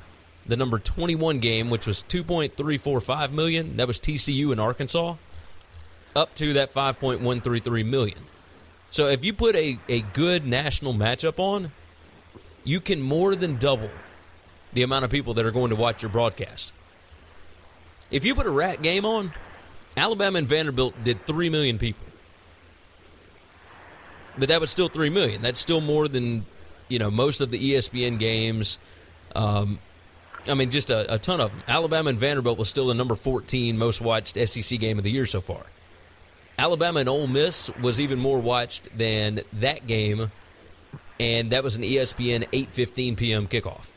[0.46, 3.76] the number 21 game, which was 2.345 million.
[3.76, 5.16] That was TCU in Arkansas,
[6.14, 8.18] up to that 5.133 million.
[8.90, 11.72] So if you put a, a good national matchup on,
[12.62, 13.90] you can more than double
[14.72, 16.72] the amount of people that are going to watch your broadcast.
[18.10, 19.32] If you put a rat game on,
[19.96, 22.04] Alabama and Vanderbilt did 3 million people.
[24.36, 25.42] But that was still 3 million.
[25.42, 26.44] That's still more than,
[26.88, 28.78] you know, most of the ESPN games.
[29.34, 29.78] Um,
[30.48, 31.62] I mean, just a, a ton of them.
[31.68, 35.26] Alabama and Vanderbilt was still the number 14 most watched SEC game of the year
[35.26, 35.64] so far.
[36.58, 40.30] Alabama and Ole Miss was even more watched than that game,
[41.18, 43.48] and that was an ESPN 8:15 p.m.
[43.48, 43.88] kickoff.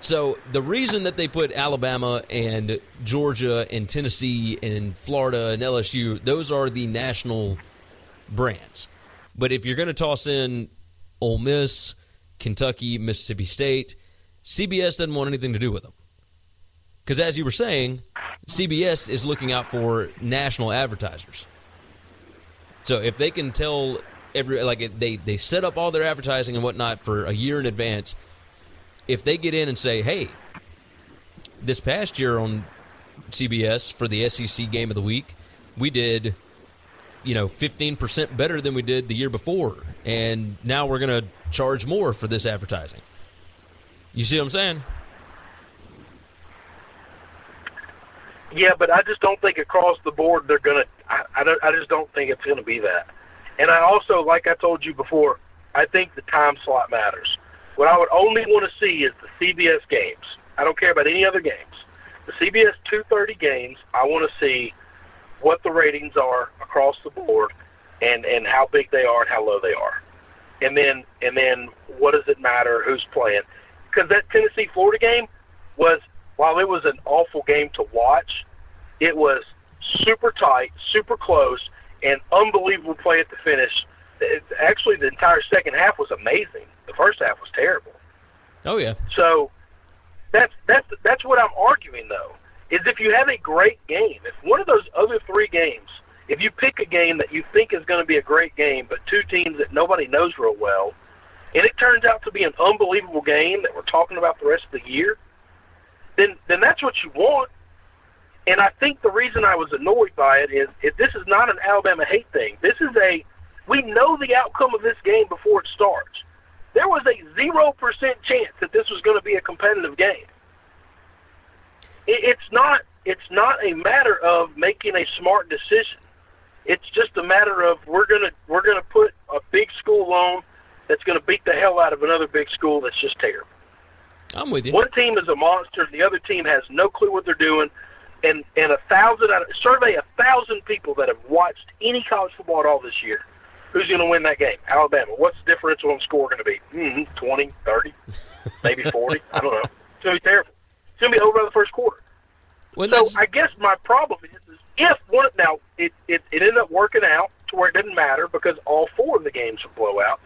[0.00, 6.22] So the reason that they put Alabama and Georgia and Tennessee and Florida and LSU,
[6.22, 7.58] those are the national
[8.28, 8.88] brands.
[9.36, 10.68] But if you're going to toss in
[11.20, 11.94] Ole Miss,
[12.38, 13.96] Kentucky, Mississippi State,
[14.44, 15.92] CBS doesn't want anything to do with them.
[17.04, 18.02] Because as you were saying,
[18.46, 21.46] CBS is looking out for national advertisers.
[22.82, 23.98] So if they can tell
[24.34, 27.66] every like they they set up all their advertising and whatnot for a year in
[27.66, 28.14] advance,
[29.08, 30.28] if they get in and say, "Hey,
[31.62, 32.64] this past year on
[33.30, 35.34] CBS for the SEC game of the week,
[35.76, 36.34] we did
[37.22, 41.26] you know 15% better than we did the year before and now we're going to
[41.50, 43.00] charge more for this advertising."
[44.16, 44.82] You see what I'm saying?
[48.54, 50.84] Yeah, but I just don't think across the board they're gonna.
[51.08, 53.08] I, I, don't, I just don't think it's gonna be that.
[53.58, 55.38] And I also, like I told you before,
[55.74, 57.35] I think the time slot matters.
[57.76, 60.24] What I would only want to see is the CBS games.
[60.58, 61.76] I don't care about any other games.
[62.26, 64.72] The CBS 230 games, I want to see
[65.42, 67.52] what the ratings are across the board
[68.02, 70.02] and and how big they are and how low they are.
[70.62, 71.68] And then and then
[71.98, 73.42] what does it matter who's playing?
[73.90, 75.26] Because that Tennessee Florida game
[75.76, 76.00] was
[76.36, 78.44] while it was an awful game to watch,
[79.00, 79.42] it was
[80.04, 81.60] super tight, super close,
[82.02, 83.72] and unbelievable play at the finish.
[84.20, 86.66] It, actually, the entire second half was amazing.
[86.86, 87.92] The first half was terrible.
[88.64, 88.94] Oh yeah.
[89.14, 89.50] So
[90.32, 92.32] that's that's that's what I'm arguing though.
[92.70, 95.88] Is if you have a great game, if one of those other three games,
[96.28, 98.86] if you pick a game that you think is going to be a great game,
[98.88, 100.92] but two teams that nobody knows real well,
[101.54, 104.64] and it turns out to be an unbelievable game that we're talking about the rest
[104.64, 105.16] of the year,
[106.16, 107.50] then then that's what you want.
[108.48, 111.50] And I think the reason I was annoyed by it is if this is not
[111.50, 112.56] an Alabama hate thing.
[112.62, 113.24] This is a
[113.68, 116.22] we know the outcome of this game before it starts.
[116.76, 120.28] There was a zero percent chance that this was going to be a competitive game.
[122.06, 122.82] It, it's not.
[123.06, 125.98] It's not a matter of making a smart decision.
[126.66, 130.42] It's just a matter of we're gonna we're gonna put a big school on
[130.86, 133.48] that's going to beat the hell out of another big school that's just terrible.
[134.34, 134.72] I'm with you.
[134.72, 137.70] One team is a monster, the other team has no clue what they're doing.
[138.22, 139.30] And and a thousand
[139.62, 143.24] survey a thousand people that have watched any college football at all this year.
[143.72, 144.56] Who's going to win that game?
[144.68, 145.12] Alabama.
[145.16, 146.60] What's the differential on score going to be?
[146.74, 147.92] Mm-hmm, 20, 30,
[148.64, 149.20] maybe 40.
[149.32, 149.60] I don't know.
[149.60, 150.50] It's going to be terrible.
[150.88, 151.98] It's going to be over by the first quarter.
[152.76, 156.42] Well, so that's- I guess my problem is, is if one now it, it it
[156.42, 159.64] ended up working out to where it didn't matter because all four of the games
[159.64, 160.18] were blowouts.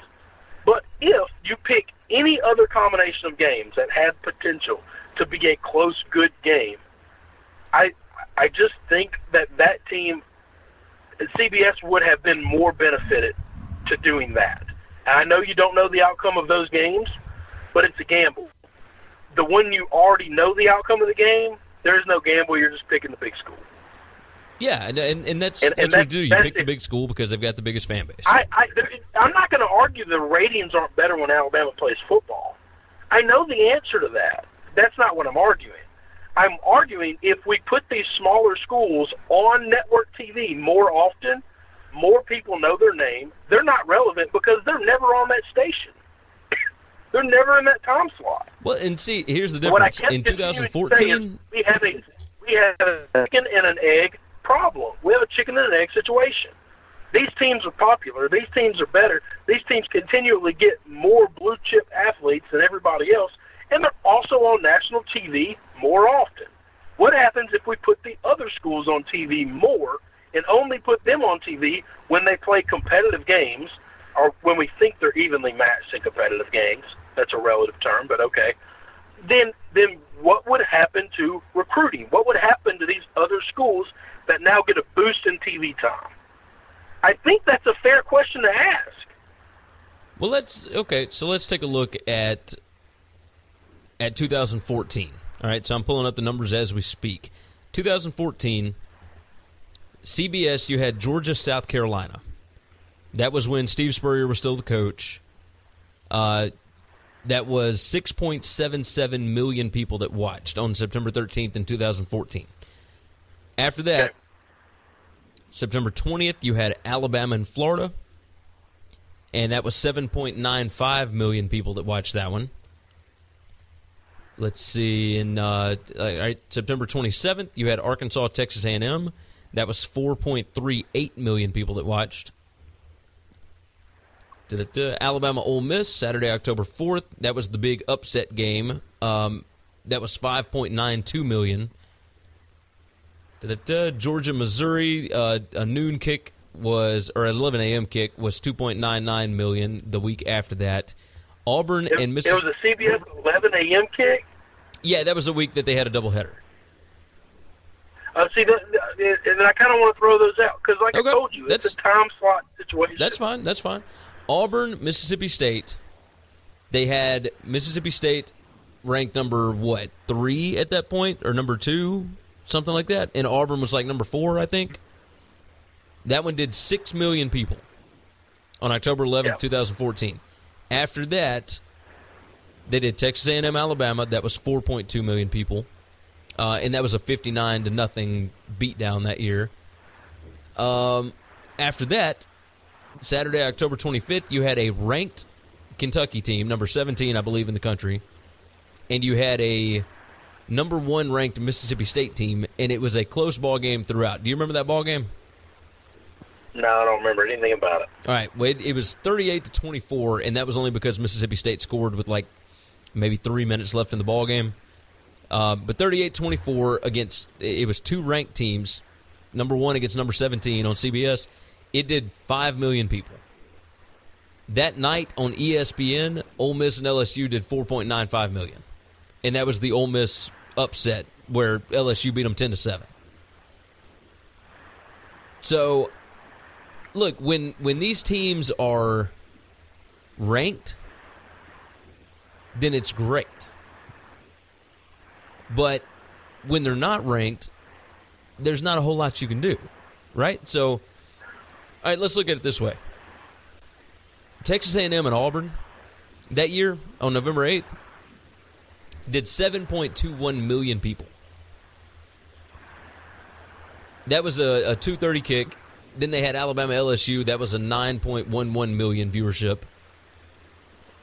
[0.66, 4.82] But if you pick any other combination of games that had potential
[5.16, 6.76] to be a close, good game,
[7.72, 7.92] I
[8.36, 10.22] I just think that that team,
[11.38, 13.34] CBS would have been more benefited
[13.88, 14.64] to doing that.
[15.06, 17.08] And I know you don't know the outcome of those games,
[17.74, 18.48] but it's a gamble.
[19.36, 22.58] The one you already know the outcome of the game, there's no gamble.
[22.58, 23.56] You're just picking the big school.
[24.58, 26.18] yeah, and, and and that's And- that's and what you do.
[26.20, 28.16] You that's- pick the big school because they've got the biggest fan base.
[28.26, 28.66] I, I
[29.18, 32.56] I'm not going to argue the ratings aren't better when Alabama plays football.
[33.10, 34.44] I know the answer to that.
[34.76, 35.79] That's not what I'm arguing.
[36.36, 41.42] I'm arguing if we put these smaller schools on network TV more often,
[41.92, 43.32] more people know their name.
[43.48, 45.92] They're not relevant because they're never on that station.
[47.12, 48.48] they're never in that time slot.
[48.62, 50.00] well, and see, here's the difference.
[50.00, 52.02] In continuing to 2014, we have a
[52.40, 54.94] we have a chicken and an egg problem.
[55.02, 56.52] We have a chicken and an egg situation.
[57.12, 58.28] These teams are popular.
[58.28, 59.20] These teams are better.
[59.46, 63.32] These teams continually get more blue chip athletes than everybody else,
[63.70, 66.46] and they're also on national TV more often.
[66.96, 69.98] What happens if we put the other schools on TV more
[70.34, 73.70] and only put them on TV when they play competitive games
[74.16, 76.84] or when we think they're evenly matched in competitive games?
[77.16, 78.54] That's a relative term, but okay
[79.28, 82.06] then then what would happen to recruiting?
[82.10, 83.86] What would happen to these other schools
[84.28, 86.12] that now get a boost in TV time?
[87.02, 89.06] I think that's a fair question to ask.
[90.18, 91.08] well, let's okay.
[91.10, 92.54] So let's take a look at
[93.98, 95.10] at 2014.
[95.42, 97.30] All right, so I'm pulling up the numbers as we speak.
[97.72, 98.74] 2014,
[100.04, 102.20] CBS, you had Georgia, South Carolina.
[103.14, 105.20] That was when Steve Spurrier was still the coach.
[106.10, 106.50] Uh,
[107.26, 112.46] that was 6.77 million people that watched on September 13th in 2014.
[113.58, 114.14] After that, Okay.
[115.52, 117.92] September 20th, you had Alabama and Florida,
[119.34, 122.50] and that was 7.95 million people that watched that one.
[124.40, 129.12] Let's see, in uh, all right, September 27th, you had Arkansas, Texas A&M.
[129.52, 132.32] That was 4.38 million people that watched.
[134.48, 134.96] Da-da-da.
[134.98, 137.02] Alabama Ole Miss Saturday October 4th.
[137.20, 138.80] That was the big upset game.
[139.02, 139.44] Um,
[139.84, 141.70] that was 5.92 million.
[143.40, 143.90] Da-da-da.
[143.90, 147.84] Georgia Missouri uh, a noon kick was or an 11 a.m.
[147.84, 149.82] kick was 2.99 million.
[149.84, 150.94] The week after that,
[151.46, 152.46] Auburn It, and Mississippi.
[152.84, 153.86] it was a CBS 11 a.m.
[153.96, 154.24] kick.
[154.82, 156.30] Yeah, that was the week that they had a doubleheader.
[158.16, 158.60] Uh, see, that,
[159.26, 161.44] and I kind of want to throw those out because, like Okay, I told you,
[161.44, 162.96] it's that's- a time slot situation.
[162.98, 163.44] That's fine.
[163.44, 163.82] That's fine.
[164.28, 165.76] Auburn, Mississippi State.
[166.72, 168.32] They had Mississippi State
[168.84, 172.08] ranked number what three at that point, or number two,
[172.46, 173.10] something like that.
[173.14, 174.78] And Auburn was like number four, I think.
[176.06, 177.58] That one did six million people
[178.62, 179.34] on October 11th, Yeah.
[179.36, 180.20] 2014.
[180.70, 181.58] After that,
[182.68, 184.06] they did Texas A&M, Alabama.
[184.06, 185.66] That was 4.2 million people,
[186.38, 189.50] uh, and that was a 59 to nothing beatdown that year.
[190.56, 191.12] Um,
[191.58, 192.26] after that,
[193.00, 195.24] Saturday, October 25th, you had a ranked
[195.78, 198.02] Kentucky team, number 17, I believe, in the country,
[198.88, 199.84] and you had a
[200.46, 204.22] number one ranked Mississippi State team, and it was a close ball game throughout.
[204.22, 205.06] Do you remember that ball game?
[206.54, 207.88] No, I don't remember anything about it.
[208.06, 211.36] All right, well, it, it was 38 to 24, and that was only because Mississippi
[211.36, 212.26] State scored with like
[212.94, 214.54] maybe three minutes left in the ball game.
[215.30, 218.82] Uh, but 38 24 against, it was two ranked teams,
[219.32, 221.28] number one against number 17 on CBS.
[221.72, 223.14] It did 5 million people.
[224.48, 228.62] That night on ESPN, Ole Miss and LSU did 4.95 million.
[229.22, 232.84] And that was the Ole Miss upset where LSU beat them 10 to 7.
[235.40, 235.90] So,
[236.94, 239.10] look, when when these teams are
[240.18, 240.76] ranked,
[242.58, 243.26] then it's great.
[245.54, 245.82] But
[246.46, 247.50] when they're not ranked,
[248.38, 249.58] there's not a whole lot you can do,
[250.14, 250.46] right?
[250.48, 250.80] So, all
[251.84, 252.74] right, let's look at it this way.
[254.42, 255.52] Texas A&M and Auburn
[256.30, 257.64] that year on November 8th
[259.10, 261.06] did 7.21 million people.
[264.06, 265.56] That was a, a 230 kick.
[265.96, 267.24] Then they had Alabama LSU.
[267.26, 269.60] That was a 9.11 million viewership.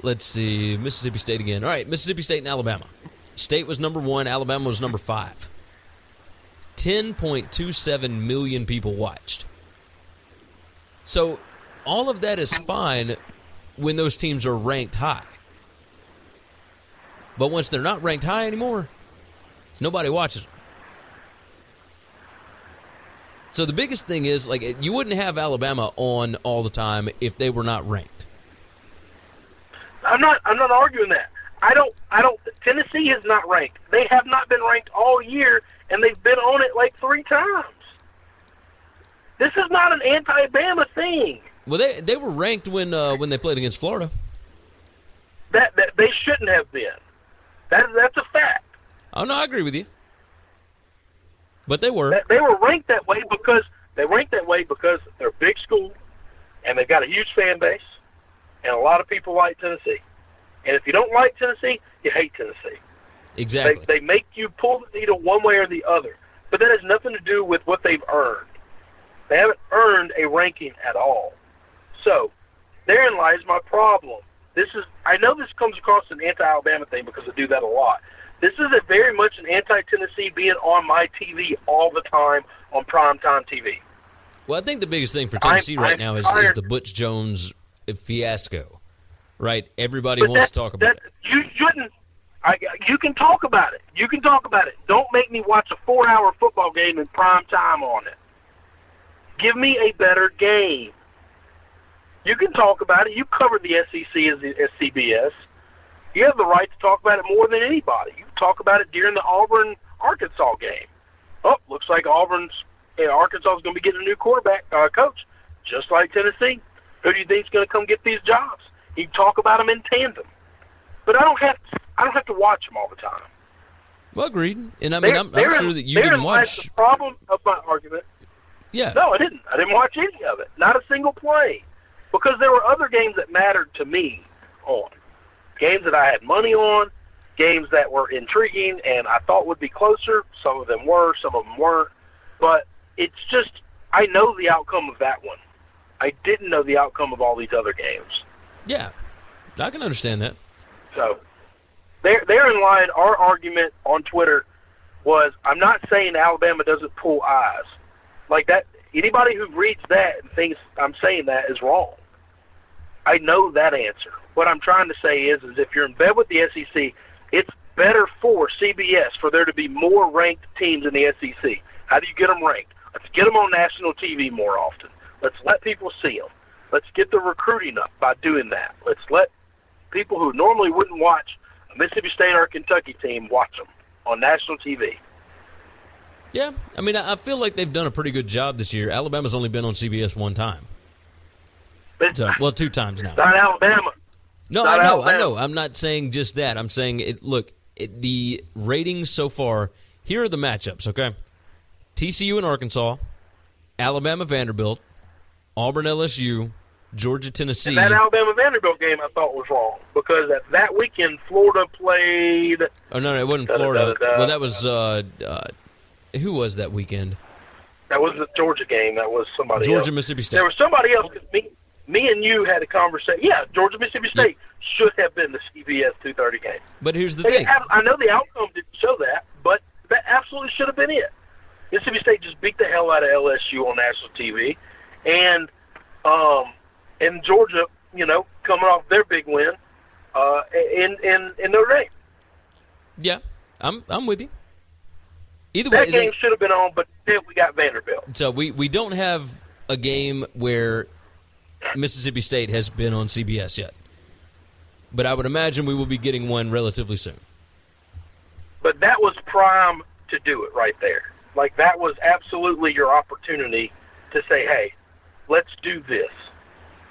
[0.01, 0.77] Let's see.
[0.77, 1.63] Mississippi State again.
[1.63, 2.85] All right, Mississippi State and Alabama.
[3.35, 5.49] State was number one, Alabama was number five.
[6.77, 9.45] 10.27 million people watched.
[11.05, 11.39] So
[11.85, 13.15] all of that is fine
[13.75, 15.23] when those teams are ranked high.
[17.38, 18.89] But once they're not ranked high anymore,
[19.79, 20.51] nobody watches them.
[23.58, 27.39] So the biggest thing is like you wouldn't have Alabama on all the time if
[27.39, 28.28] they were not ranked.
[30.05, 30.39] I'm not.
[30.45, 31.32] I'm not arguing that.
[31.64, 31.91] I don't.
[32.12, 32.39] I don't.
[32.64, 33.80] Tennessee is not ranked.
[33.89, 37.66] They have not been ranked all year, and they've been on it like three times.
[39.39, 41.41] This is not an anti-Bama thing.
[41.66, 44.12] Well, they they were ranked when uh, when they played against Florida.
[45.53, 46.93] That that they shouldn't have been.
[47.72, 48.66] That that's a fact.
[49.16, 49.88] Oh no, I agree with you.
[51.68, 52.22] But they were.
[52.30, 53.63] They were ranked that way because
[53.95, 55.91] they ranked that way because they're a big school,
[56.65, 57.82] and they've got a huge fan base,
[58.63, 59.99] and a lot of people like Tennessee.
[60.65, 62.80] And if you don't like Tennessee, you hate Tennessee.
[63.38, 63.86] Exactly.
[63.86, 66.18] They, they make you pull the needle one way or the other.
[66.49, 68.47] But that has nothing to do with what they've earned.
[69.30, 71.34] They haven't earned a ranking at all.
[72.03, 72.32] So,
[72.86, 74.22] therein lies my problem.
[74.55, 77.68] This is I know this comes across an anti-Alabama thing because I do that a
[77.68, 78.01] lot.
[78.41, 82.83] This is a very much an anti-Tennessee being on my TV all the time on
[82.85, 83.79] primetime TV.
[84.45, 86.61] Well, I think the biggest thing for Tennessee I'm- right I'm now is, is the
[86.61, 87.53] Butch Jones
[87.95, 88.79] fiasco.
[89.39, 89.69] Right?
[89.77, 91.13] Everybody But wants that- to talk about that, it.
[91.23, 91.91] You shouldn't.
[92.43, 92.57] I,
[92.88, 93.81] you can talk about it.
[93.95, 94.75] You can talk about it.
[94.88, 98.13] Don't make me watch a four-hour football game in prime time on it.
[99.39, 100.91] Give me a better game.
[102.25, 103.13] You can talk about it.
[103.17, 105.31] You covered the SEC as, the, as CBS.
[106.13, 108.11] You have the right to talk about it more than anybody.
[108.17, 110.88] You talk about it during the Auburn Arkansas game.
[111.43, 112.51] Oh, looks like Auburn's
[112.97, 115.19] and Arkansas is going to be getting a new quarterback uh, coach,
[115.69, 116.59] just like Tennessee.
[117.03, 118.61] Who do you think is going to come get these jobs?
[118.95, 120.25] You can talk about them in tandem,
[121.05, 123.21] but I don't have to, I don't have to watch them all the time.
[124.15, 124.57] Well, agreed.
[124.81, 126.63] And I mean, There- I'm, I'm therein- sure that you didn't watch.
[126.65, 128.03] The problem of my argument.
[128.71, 128.91] Yeah.
[128.95, 129.41] No, I didn't.
[129.53, 130.49] I didn't watch any of it.
[130.57, 131.63] Not a single play,
[132.11, 134.21] because there were other games that mattered to me
[134.65, 134.89] on
[135.59, 136.89] games that I had money on,
[137.38, 140.23] games that were intriguing and I thought would be closer.
[140.43, 141.89] Some of them were, some of them weren't.
[142.39, 142.67] But
[142.97, 143.51] it's just
[143.93, 145.38] I know the outcome of that one.
[146.01, 148.23] I didn't know the outcome of all these other games.
[148.65, 148.89] Yeah.
[149.57, 150.35] I can understand that.
[150.95, 151.19] So
[152.03, 154.45] there, therein line, our argument on Twitter
[155.03, 157.65] was I'm not saying Alabama doesn't pull eyes
[158.29, 158.65] like that.
[158.93, 161.93] Anybody who reads that and thinks I'm saying that is wrong.
[163.05, 164.11] I know that answer.
[164.33, 166.93] What I'm trying to say is, is if you're in bed with the SEC,
[167.32, 171.61] it's better for CBS for there to be more ranked teams in the SEC.
[171.86, 172.73] How do you get them ranked?
[172.93, 174.89] Let's get them on national TV more often.
[175.21, 176.30] Let's let people see them.
[176.71, 178.75] Let's get the recruiting up by doing that.
[178.86, 179.30] Let's let
[179.91, 181.38] people who normally wouldn't watch
[181.73, 183.67] a Mississippi State or a Kentucky team watch them
[184.05, 184.97] on national TV.
[186.34, 186.51] Yeah.
[186.78, 188.89] I mean, I I feel like they've done a pretty good job this year.
[188.89, 190.65] Alabama's only been on CBS one time.
[192.13, 193.15] So, well, two times now.
[193.15, 193.91] not Alabama.
[194.49, 195.35] No, I know, I know.
[195.35, 196.57] I'm not saying just that.
[196.57, 197.23] I'm saying it.
[197.23, 199.71] Look, it, the ratings so far.
[200.03, 200.87] Here are the matchups.
[200.87, 201.13] Okay,
[201.95, 202.97] TCU and Arkansas,
[203.77, 204.79] Alabama Vanderbilt,
[205.57, 206.51] Auburn LSU,
[206.95, 207.69] Georgia Tennessee.
[207.71, 212.61] And that Alabama Vanderbilt game I thought was wrong because at that weekend Florida played.
[212.93, 213.95] oh no, no, it wasn't Da, da, Florida.
[213.99, 214.17] da, da.
[214.17, 215.47] Well, that was uh, uh,
[216.17, 217.17] who was that weekend?
[217.89, 218.95] That was the Georgia game.
[218.95, 219.91] That was somebody Georgia else.
[219.91, 220.37] Mississippi State.
[220.37, 221.11] There was somebody else.
[221.88, 223.21] Me, and you had a conversation.
[223.21, 224.38] Yeah, Georgia Mississippi State
[224.77, 226.59] should have been the CBS 2:30 game.
[226.81, 227.47] But here's the And thing.
[227.69, 231.11] I know the outcome didn't show that, but that absolutely should have been it.
[231.71, 234.57] Mississippi State just beat the hell out of LSU on national TV,
[235.05, 235.49] and
[236.05, 236.53] um,
[236.99, 239.51] and Georgia, you know, coming off their big win
[240.13, 241.89] uh, in in in Notre Dame.
[242.97, 243.19] Yeah,
[243.61, 244.29] I'm I'm with you.
[245.53, 248.15] Either That way, game should have been on, but then we got Vanderbilt.
[248.15, 250.88] so we we don't have a game where
[251.76, 253.74] Mississippi State has been on CBS yet.
[254.93, 257.20] But I would imagine we will be getting one relatively soon.
[258.64, 261.03] But that was prime to do it right there.
[261.36, 263.72] Like that was absolutely your opportunity
[264.12, 264.74] to say, "Hey,
[265.28, 266.10] let's do this."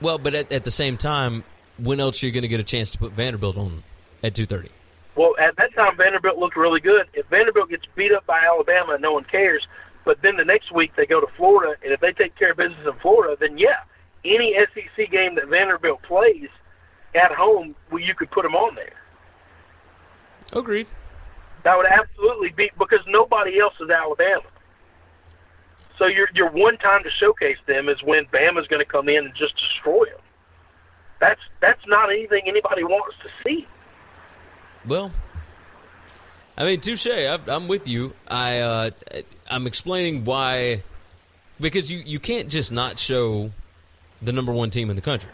[0.01, 1.43] Well, but at, at the same time,
[1.79, 3.83] when else are you going to get a chance to put Vanderbilt on
[4.23, 4.71] at two thirty?
[5.17, 7.07] Well, at that time, Vanderbilt looked really good.
[7.14, 9.67] If Vanderbilt gets beat up by Alabama no one cares,
[10.05, 12.59] but then the next week they go to Florida, and if they take care of
[12.59, 13.81] business in Florida, then yeah,
[14.25, 16.49] any SEC game that Vanderbilt plays
[17.14, 18.93] at home, well, you could put them on there.
[20.53, 20.87] Agreed.
[21.64, 24.45] That would absolutely be because nobody else is Alabama.
[25.99, 29.25] So your your one time to showcase them is when Bama's going to come in
[29.25, 30.21] and just destroy them.
[31.21, 33.67] That's that's not anything anybody wants to see.
[34.87, 35.11] Well,
[36.57, 37.07] I mean, touche.
[37.07, 38.14] I, I'm with you.
[38.29, 38.91] I uh,
[39.51, 40.83] I'm explaining why
[41.59, 43.51] because you you can't just not show
[44.23, 45.31] the number one team in the country.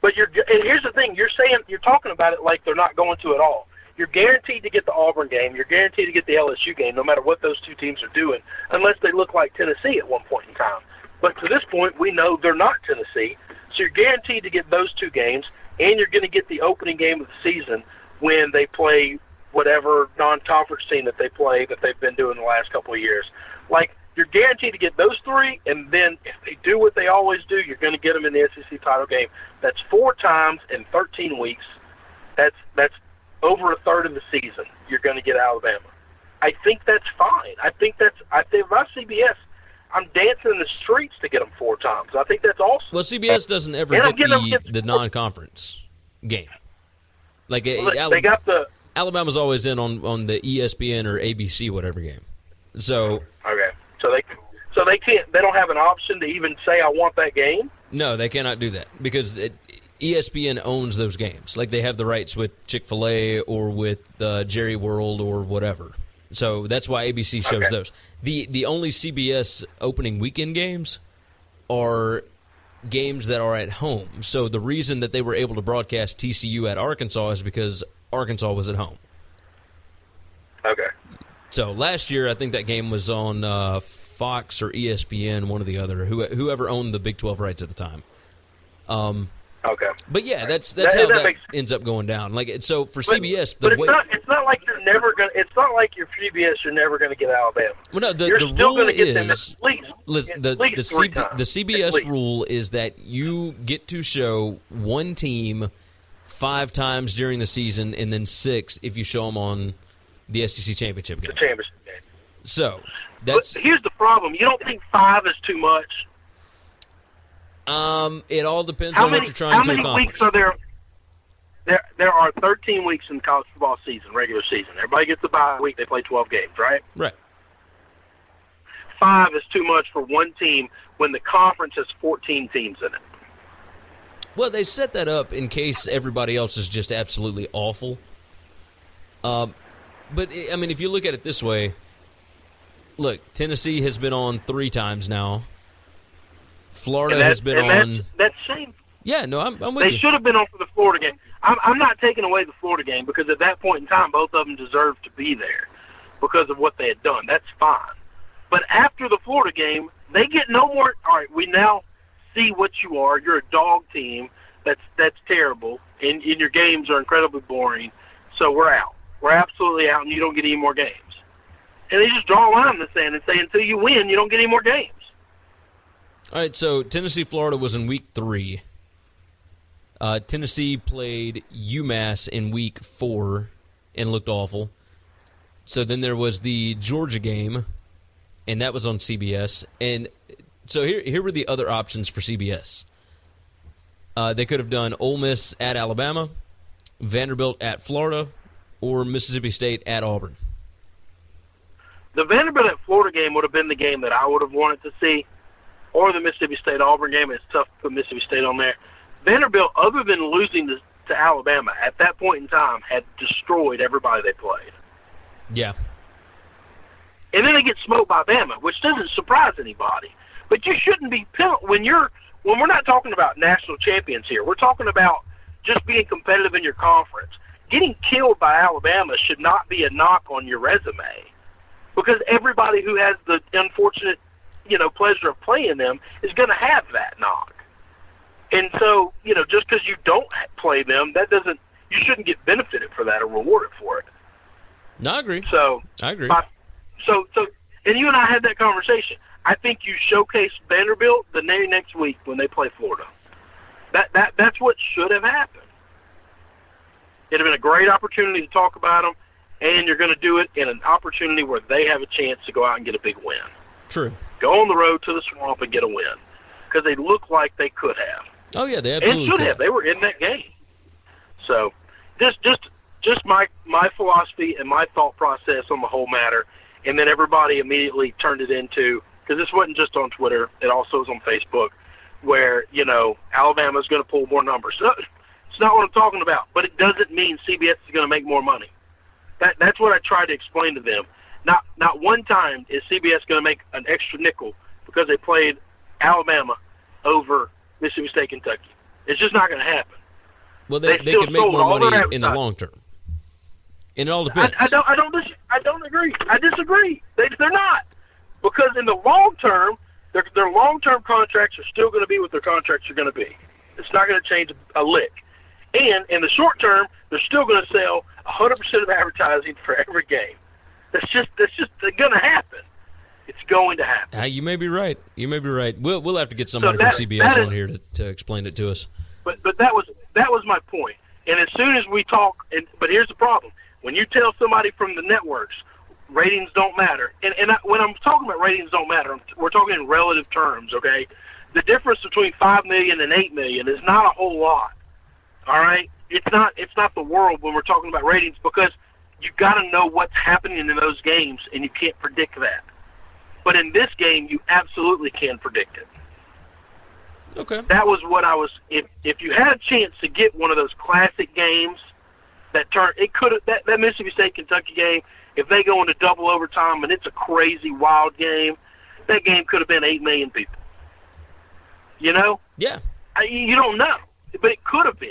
[0.00, 2.96] But you're and here's the thing: you're saying you're talking about it like they're not
[2.96, 3.66] going to at all.
[3.96, 5.56] You're guaranteed to get the Auburn game.
[5.56, 8.40] You're guaranteed to get the LSU game, no matter what those two teams are doing,
[8.70, 10.82] unless they look like Tennessee at one point in time.
[11.20, 14.92] But to this point, we know they're not Tennessee, so you're guaranteed to get those
[14.94, 15.46] two games,
[15.80, 17.82] and you're going to get the opening game of the season
[18.20, 19.18] when they play
[19.50, 23.26] whatever non-conference team that they play that they've been doing the last couple of years.
[23.68, 27.40] Like you're guaranteed to get those three, and then if they do what they always
[27.48, 29.28] do, you're going to get them in the SEC title game.
[29.62, 31.62] That's four times in 13 weeks.
[32.36, 32.94] That's that's
[33.44, 34.64] over a third of the season.
[34.88, 35.86] You're going to get Alabama.
[36.42, 37.54] I think that's fine.
[37.62, 39.36] I think that's I think if I'm CBS,
[39.94, 42.10] I'm dancing in the streets to get them four times.
[42.18, 42.88] I think that's awesome.
[42.92, 44.28] Well, CBS doesn't ever And get
[44.64, 45.86] the, the non-conference
[46.26, 46.48] game.
[47.46, 48.66] Like it, Look, Ala- they got the
[48.96, 52.22] Alabama's always in on on the ESPN or ABC whatever game.
[52.78, 53.22] So
[54.88, 55.30] they can't.
[55.32, 57.70] They don't have an option to even say I want that game.
[57.92, 59.52] no, they cannot do that because it,
[60.00, 61.56] ESPN owns those games.
[61.56, 65.42] Like they have the rights with Chick Fil A or with uh, Jerry World or
[65.42, 65.92] whatever.
[66.30, 67.70] So that's why ABC shows Okay.
[67.70, 67.92] those.
[68.22, 71.00] the The only CBS opening weekend games
[71.70, 72.22] are
[72.88, 74.08] games that are at home.
[74.20, 77.82] So the reason that they were able to broadcast TCU at Arkansas is because
[78.12, 78.98] Arkansas was at home.
[80.64, 80.86] Okay.
[81.50, 83.80] So last year, I think that game was on uh,
[84.18, 87.68] Fox or ESPN, one or the other, who, whoever owned the Big Twelve rights at
[87.68, 88.02] the time.
[88.88, 89.30] Um,
[89.64, 89.86] Okay.
[90.10, 92.32] but yeah, that's that's That- how that that ends up going down.
[92.32, 94.06] Like so for But, CBS, the but it's way not.
[94.12, 95.30] It's not like you're never gonna.
[95.34, 96.54] It's not like your CBS.
[96.64, 97.74] You're never gonna get Alabama.
[97.92, 99.84] well, no, the, you're the still rule gonna get them is at least.
[100.06, 101.28] listen, at the least the, CB, times.
[101.38, 105.70] the CBS rule is that you get to show one team
[106.24, 109.74] five times during the season, and then six if you show them on
[110.28, 111.30] the SEC championship game.
[111.30, 111.94] the championship game.
[112.44, 112.80] So
[113.24, 114.34] But here's the problem.
[114.34, 115.86] You don't think five is too much?
[117.66, 119.20] um, it all depends How on many?
[119.20, 120.06] what you're trying how to many accomplish.
[120.06, 120.54] weeks are there?
[121.66, 124.72] There, there are 13 weeks in college football season, regular season.
[124.78, 125.76] Everybody gets a bye week.
[125.76, 126.80] They play 12 games, right?
[126.96, 127.12] Right.
[128.98, 133.00] Five is too much for one team when the conference has 14 teams in it.
[134.34, 137.98] Well, they set that up in case everybody else is just absolutely awful.
[139.22, 139.54] Um,
[140.14, 141.74] but I mean, if you look at it this way,
[142.98, 145.44] look, Tennessee has been on three times now.
[146.70, 147.96] Florida And has been on.
[147.96, 148.74] That's, that's shameful.
[149.04, 149.92] Yeah, no, I'm, I'm with They you.
[149.92, 151.18] They should have been on for the Florida game.
[151.42, 154.34] I'm, I'm not taking away the Florida game because at that point in time, both
[154.34, 155.68] of them deserved to be there
[156.20, 157.24] because of what they had done.
[157.26, 157.78] That's fine.
[158.50, 160.94] But after the Florida game, they get no more.
[161.08, 161.82] All right, we now
[162.34, 163.18] see what you are.
[163.18, 164.28] You're a dog team.
[164.64, 167.90] That's that's terrible, and, and your games are incredibly boring.
[168.36, 168.94] So we're out.
[169.20, 170.92] We're absolutely out, and you don't get any more games.
[171.90, 174.16] And they just draw a line in the sand and say, until you win, you
[174.16, 174.92] don't get any more games.
[176.32, 178.62] All right, so Tennessee, Florida was in week three.
[180.00, 183.48] Uh, Tennessee played UMass in week four
[183.94, 184.70] and looked awful.
[185.64, 187.66] So then there was the Georgia game,
[188.46, 189.64] and that was on CBS.
[189.80, 190.08] And
[190.66, 192.84] so here, here were the other options for CBS.
[194.16, 196.28] Uh, they could have done Ole Miss at Alabama,
[197.00, 198.28] Vanderbilt at Florida,
[198.80, 200.36] or Mississippi State at Auburn.
[202.18, 204.82] The Vanderbilt at Florida game would have been the game that I would have wanted
[204.82, 205.24] to see
[205.92, 207.30] or the Mississippi State Auburn game.
[207.30, 208.74] It's tough to put Mississippi State on there.
[209.24, 214.22] Vanderbilt, other than losing to, to Alabama at that point in time, had destroyed everybody
[214.24, 214.72] they played.
[215.54, 215.74] Yeah.
[217.32, 220.08] And then they get smoked by Bama, which doesn't surprise anybody.
[220.48, 221.24] But you shouldn't be
[221.62, 222.10] when you're
[222.42, 224.42] when we're not talking about national champions here.
[224.42, 225.24] We're talking about
[225.62, 227.30] just being competitive in your conference.
[227.70, 231.30] Getting killed by Alabama should not be a knock on your resume,
[231.98, 234.20] because everybody who has the unfortunate,
[234.68, 237.52] you know, pleasure of playing them is going to have that knock.
[238.52, 241.58] And so, you know, just because you don't play them, that doesn't
[241.90, 244.04] you shouldn't get benefited for that or rewarded for it.
[245.00, 245.42] No, I agree.
[245.50, 246.28] So I agree.
[246.28, 246.44] My,
[247.04, 247.46] so so,
[247.84, 249.16] and you and I had that conversation.
[249.44, 253.08] I think you showcase Vanderbilt the very next week when they play Florida.
[253.92, 255.64] That that that's what should have happened.
[257.30, 259.14] It'd have been a great opportunity to talk about them,
[259.60, 262.52] and you're going to do it in an opportunity where they have a chance to
[262.52, 263.38] go out and get a big win.
[263.88, 264.12] True.
[264.40, 266.16] Go on the road to the swamp and get a win
[266.66, 268.26] because they look like they could have.
[268.56, 269.46] Oh yeah, they absolutely and should could.
[269.46, 269.58] have.
[269.58, 270.44] They were in that game.
[271.46, 271.72] So,
[272.18, 272.68] just just
[273.02, 276.46] just my my philosophy and my thought process on the whole matter,
[276.84, 280.98] and then everybody immediately turned it into because this wasn't just on Twitter; it also
[280.98, 281.70] was on Facebook,
[282.22, 284.76] where you know Alabama's going to pull more numbers.
[284.78, 284.90] So,
[285.50, 288.24] it's not what I'm talking about, but it doesn't mean CBS is going to make
[288.24, 288.70] more money.
[289.40, 291.04] That that's what I tried to explain to them.
[291.44, 294.54] Not not one time is CBS going to make an extra nickel
[294.86, 295.56] because they played
[296.00, 296.56] Alabama
[297.04, 298.70] over Mississippi State, Kentucky.
[299.06, 299.94] It's just not going to happen.
[300.68, 302.80] Well, they, They they, could make more money in the long term.
[303.96, 304.54] And it all depends.
[304.58, 304.88] I, I don't.
[304.88, 305.12] I don't.
[305.12, 306.14] Dis- I don't agree.
[306.28, 307.02] I disagree.
[307.16, 307.82] They, they're not
[308.42, 309.76] because in the long term,
[310.12, 313.10] their their long term contracts are still going to be what their contracts are going
[313.10, 313.36] to be.
[313.76, 315.12] It's not going to change a lick.
[315.74, 320.04] And in the short term, they're still going to sell 100% of advertising for every
[320.04, 320.36] game.
[320.92, 322.60] That's just that's just going to happen.
[323.26, 324.18] It's going to happen.
[324.18, 324.98] Ah, you may be right.
[325.16, 325.78] You may be right.
[325.78, 328.46] We'll we'll have to get somebody that- from CBS is- on here to, to explain
[328.46, 328.88] it to us.
[329.24, 330.96] But but that was that was my point.
[331.26, 333.52] And as soon as we talk, and but here's the problem:
[333.82, 335.54] when you tell somebody from the networks
[336.08, 339.50] ratings don't matter, and and I, when I'm talking about ratings don't matter, I'm, we're
[339.50, 340.72] talking in relative terms.
[340.72, 341.06] Okay,
[341.52, 344.72] the difference between five million and eight million is not a whole lot.
[345.48, 348.70] All right, it's not it's not the world when we're talking about ratings because
[349.22, 352.64] you got to know what's happening in those games, and you can't predict that.
[353.44, 355.86] But in this game, you absolutely can predict it
[357.36, 357.60] Okay.
[357.62, 358.50] that was what I was.
[358.70, 361.78] If if you had a chance to get one of those classic games
[362.52, 365.02] that turn, it could have that that Mississippi State Kentucky game.
[365.36, 368.56] If they go into double overtime and it's a crazy wild game,
[369.06, 370.56] that game could have been eight million people.
[372.00, 372.78] You know, Yeah.
[373.16, 373.96] I, you don't know,
[374.40, 375.10] but it could have been.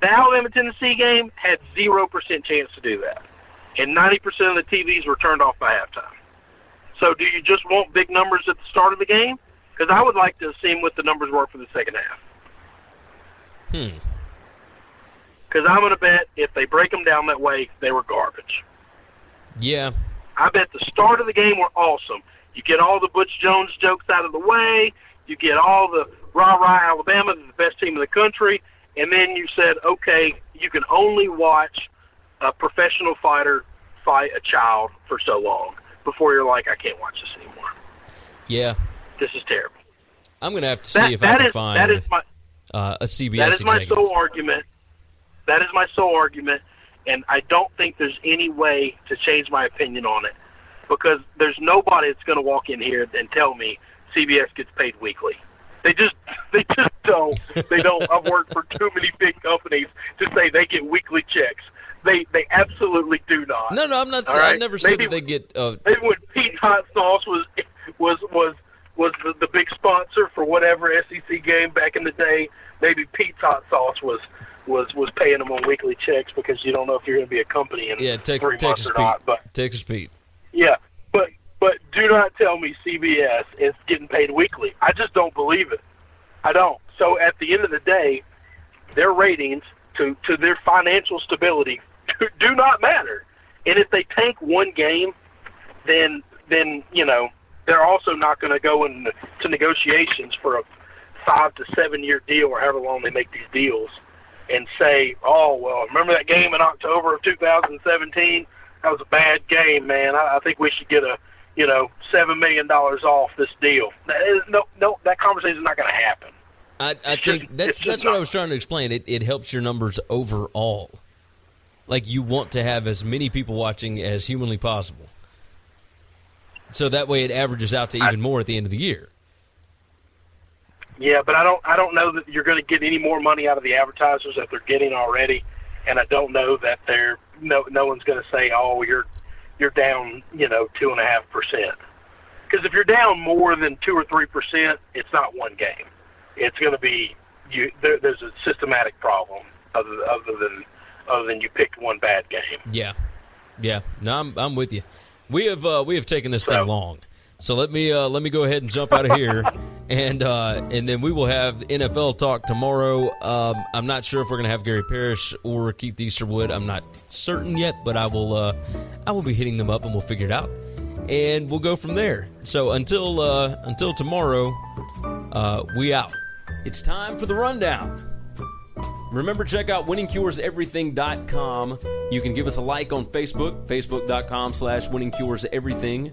[0.00, 3.22] The Alabama Tennessee game had zero percent chance to do that,
[3.76, 6.14] and ninety percent of the TVs were turned off by halftime.
[7.00, 9.38] So, do you just want big numbers at the start of the game?
[9.70, 12.18] Because I would like to see what the numbers were for the second half.
[13.70, 13.98] Hmm.
[15.48, 18.64] Because I'm going to bet if they break them down that way, they were garbage.
[19.60, 19.92] Yeah.
[20.36, 22.22] I bet the start of the game were awesome.
[22.54, 24.92] You get all the Butch Jones jokes out of the way.
[25.26, 28.62] You get all the rah rah Alabama, they're the best team in the country,
[28.98, 31.88] and then you said, okay, you can only watch
[32.40, 33.64] a professional fighter
[34.04, 35.74] fight a child for so long
[36.04, 37.70] before you're like, I can't watch this anymore.
[38.46, 38.74] Yeah.
[39.20, 39.74] This is terrible.
[40.40, 42.22] I'm going to have to see That, if I can is find that is my
[42.72, 43.94] uh, a CBS that is my executive.
[43.96, 44.64] sole argument.
[45.46, 46.62] That is my sole argument,
[47.06, 50.34] and I don't think there's any way to change my opinion on it
[50.88, 53.78] because there's nobody that's going to walk in here and tell me
[54.14, 55.34] CBS gets paid weekly.
[55.84, 56.14] They just
[56.52, 57.38] they just don't.
[57.70, 58.10] They don't.
[58.10, 59.86] I've worked for too many big companies
[60.18, 61.64] to say they get weekly checks.
[62.04, 63.74] They they absolutely do not.
[63.74, 64.28] No, no, I'm not.
[64.28, 64.58] Saying, I right?
[64.58, 65.52] never said Maybe- that they get.
[65.56, 67.46] Uh, Maybe when Pete Hot Sauce was
[67.98, 68.54] was was
[68.96, 72.48] was the, the big sponsor for whatever SEC game back in the day,
[72.82, 74.20] maybe Pete's Hot Sauce was
[74.66, 77.30] was was paying them on weekly checks because you don't know if you're going to
[77.30, 78.98] be a company in yeah, Tex- three Texas months or Pete.
[79.04, 79.24] not.
[79.26, 80.10] But Texas Pete.
[80.52, 80.76] yeah,
[81.60, 84.74] but do not tell me CBS is getting paid weekly.
[84.80, 85.80] I just don't believe it.
[86.44, 86.78] I don't.
[86.98, 88.22] So at the end of the day,
[88.94, 89.62] their ratings
[89.96, 91.80] to to their financial stability
[92.20, 93.24] do, do not matter.
[93.66, 95.12] And if they tank one game,
[95.86, 97.28] then then you know
[97.66, 99.12] they're also not going to go into
[99.48, 100.62] negotiations for a
[101.26, 103.90] five to seven year deal or however long they make these deals
[104.50, 108.46] and say, oh well, remember that game in October of 2017?
[108.82, 110.14] That was a bad game, man.
[110.14, 111.18] I, I think we should get a
[111.58, 113.90] you know seven million dollars off this deal.
[114.48, 116.30] No, no, that conversation is not going to happen.
[116.80, 118.92] I, I think just- that's that's what I was trying to explain.
[118.92, 120.90] It it helps your numbers overall.
[121.88, 125.06] Like you want to have as many people watching as humanly possible.
[126.70, 129.08] So that way it averages out to even more at the end of the year.
[130.98, 133.48] Yeah, but I don't I don't know that you're going to get any more money
[133.48, 135.42] out of the advertisers that they're getting already,
[135.88, 139.06] and I don't know that they're no no one's going to say, oh, you're
[139.58, 141.74] you're down, you know, two and a half percent.
[142.48, 145.86] Because if you're down more than two or three percent, it's not one game.
[146.36, 147.14] It's going to be
[147.50, 147.70] you.
[147.82, 149.44] There, there's a systematic problem
[149.74, 150.64] other other than
[151.10, 152.60] other than you picked one bad game.
[152.70, 152.92] Yeah,
[153.60, 153.80] yeah.
[154.00, 154.82] No, I'm I'm with you.
[155.28, 157.00] We have uh, we have taken this thing long.
[157.38, 159.44] So let me uh, let me go ahead and jump out of here,
[159.88, 163.10] and uh, and then we will have NFL talk tomorrow.
[163.22, 166.50] Um, I'm not sure if we're gonna have Gary Parrish or Keith Easterwood.
[166.50, 168.54] I'm not certain yet, but I will uh,
[169.06, 170.50] I will be hitting them up and we'll figure it out,
[171.08, 172.28] and we'll go from there.
[172.44, 174.52] So until uh, until tomorrow,
[175.32, 176.12] uh, we out.
[176.64, 178.04] It's time for the rundown.
[179.10, 181.78] Remember, check out winningcureseverything.com.
[182.10, 186.12] You can give us a like on Facebook, facebook.com slash winningcureseverything.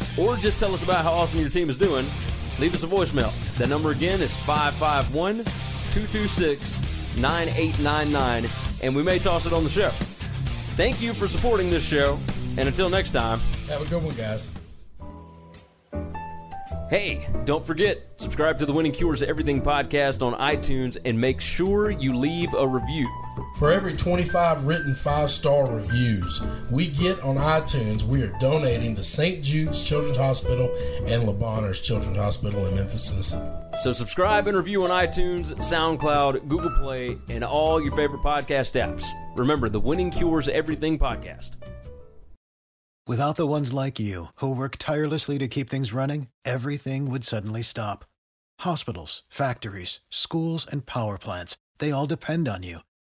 [0.17, 2.05] or just tell us about how awesome your team is doing,
[2.59, 3.31] leave us a voicemail.
[3.57, 5.43] That number again is 551
[5.91, 6.81] 226
[7.17, 8.49] 9899,
[8.83, 9.89] and we may toss it on the show.
[10.77, 12.17] Thank you for supporting this show,
[12.57, 14.49] and until next time, have a good one, guys.
[16.89, 21.89] Hey, don't forget, subscribe to the Winning Cures Everything podcast on iTunes and make sure
[21.89, 23.09] you leave a review.
[23.55, 29.03] For every 25 written five star reviews we get on iTunes, we are donating to
[29.03, 29.43] St.
[29.43, 30.73] Jude's Children's Hospital
[31.05, 33.41] and Le Bonheur Children's Hospital in Memphis, Tennessee.
[33.79, 39.05] So, subscribe and review on iTunes, SoundCloud, Google Play, and all your favorite podcast apps.
[39.37, 41.57] Remember the Winning Cures Everything podcast.
[43.07, 47.61] Without the ones like you, who work tirelessly to keep things running, everything would suddenly
[47.61, 48.05] stop.
[48.59, 52.79] Hospitals, factories, schools, and power plants, they all depend on you.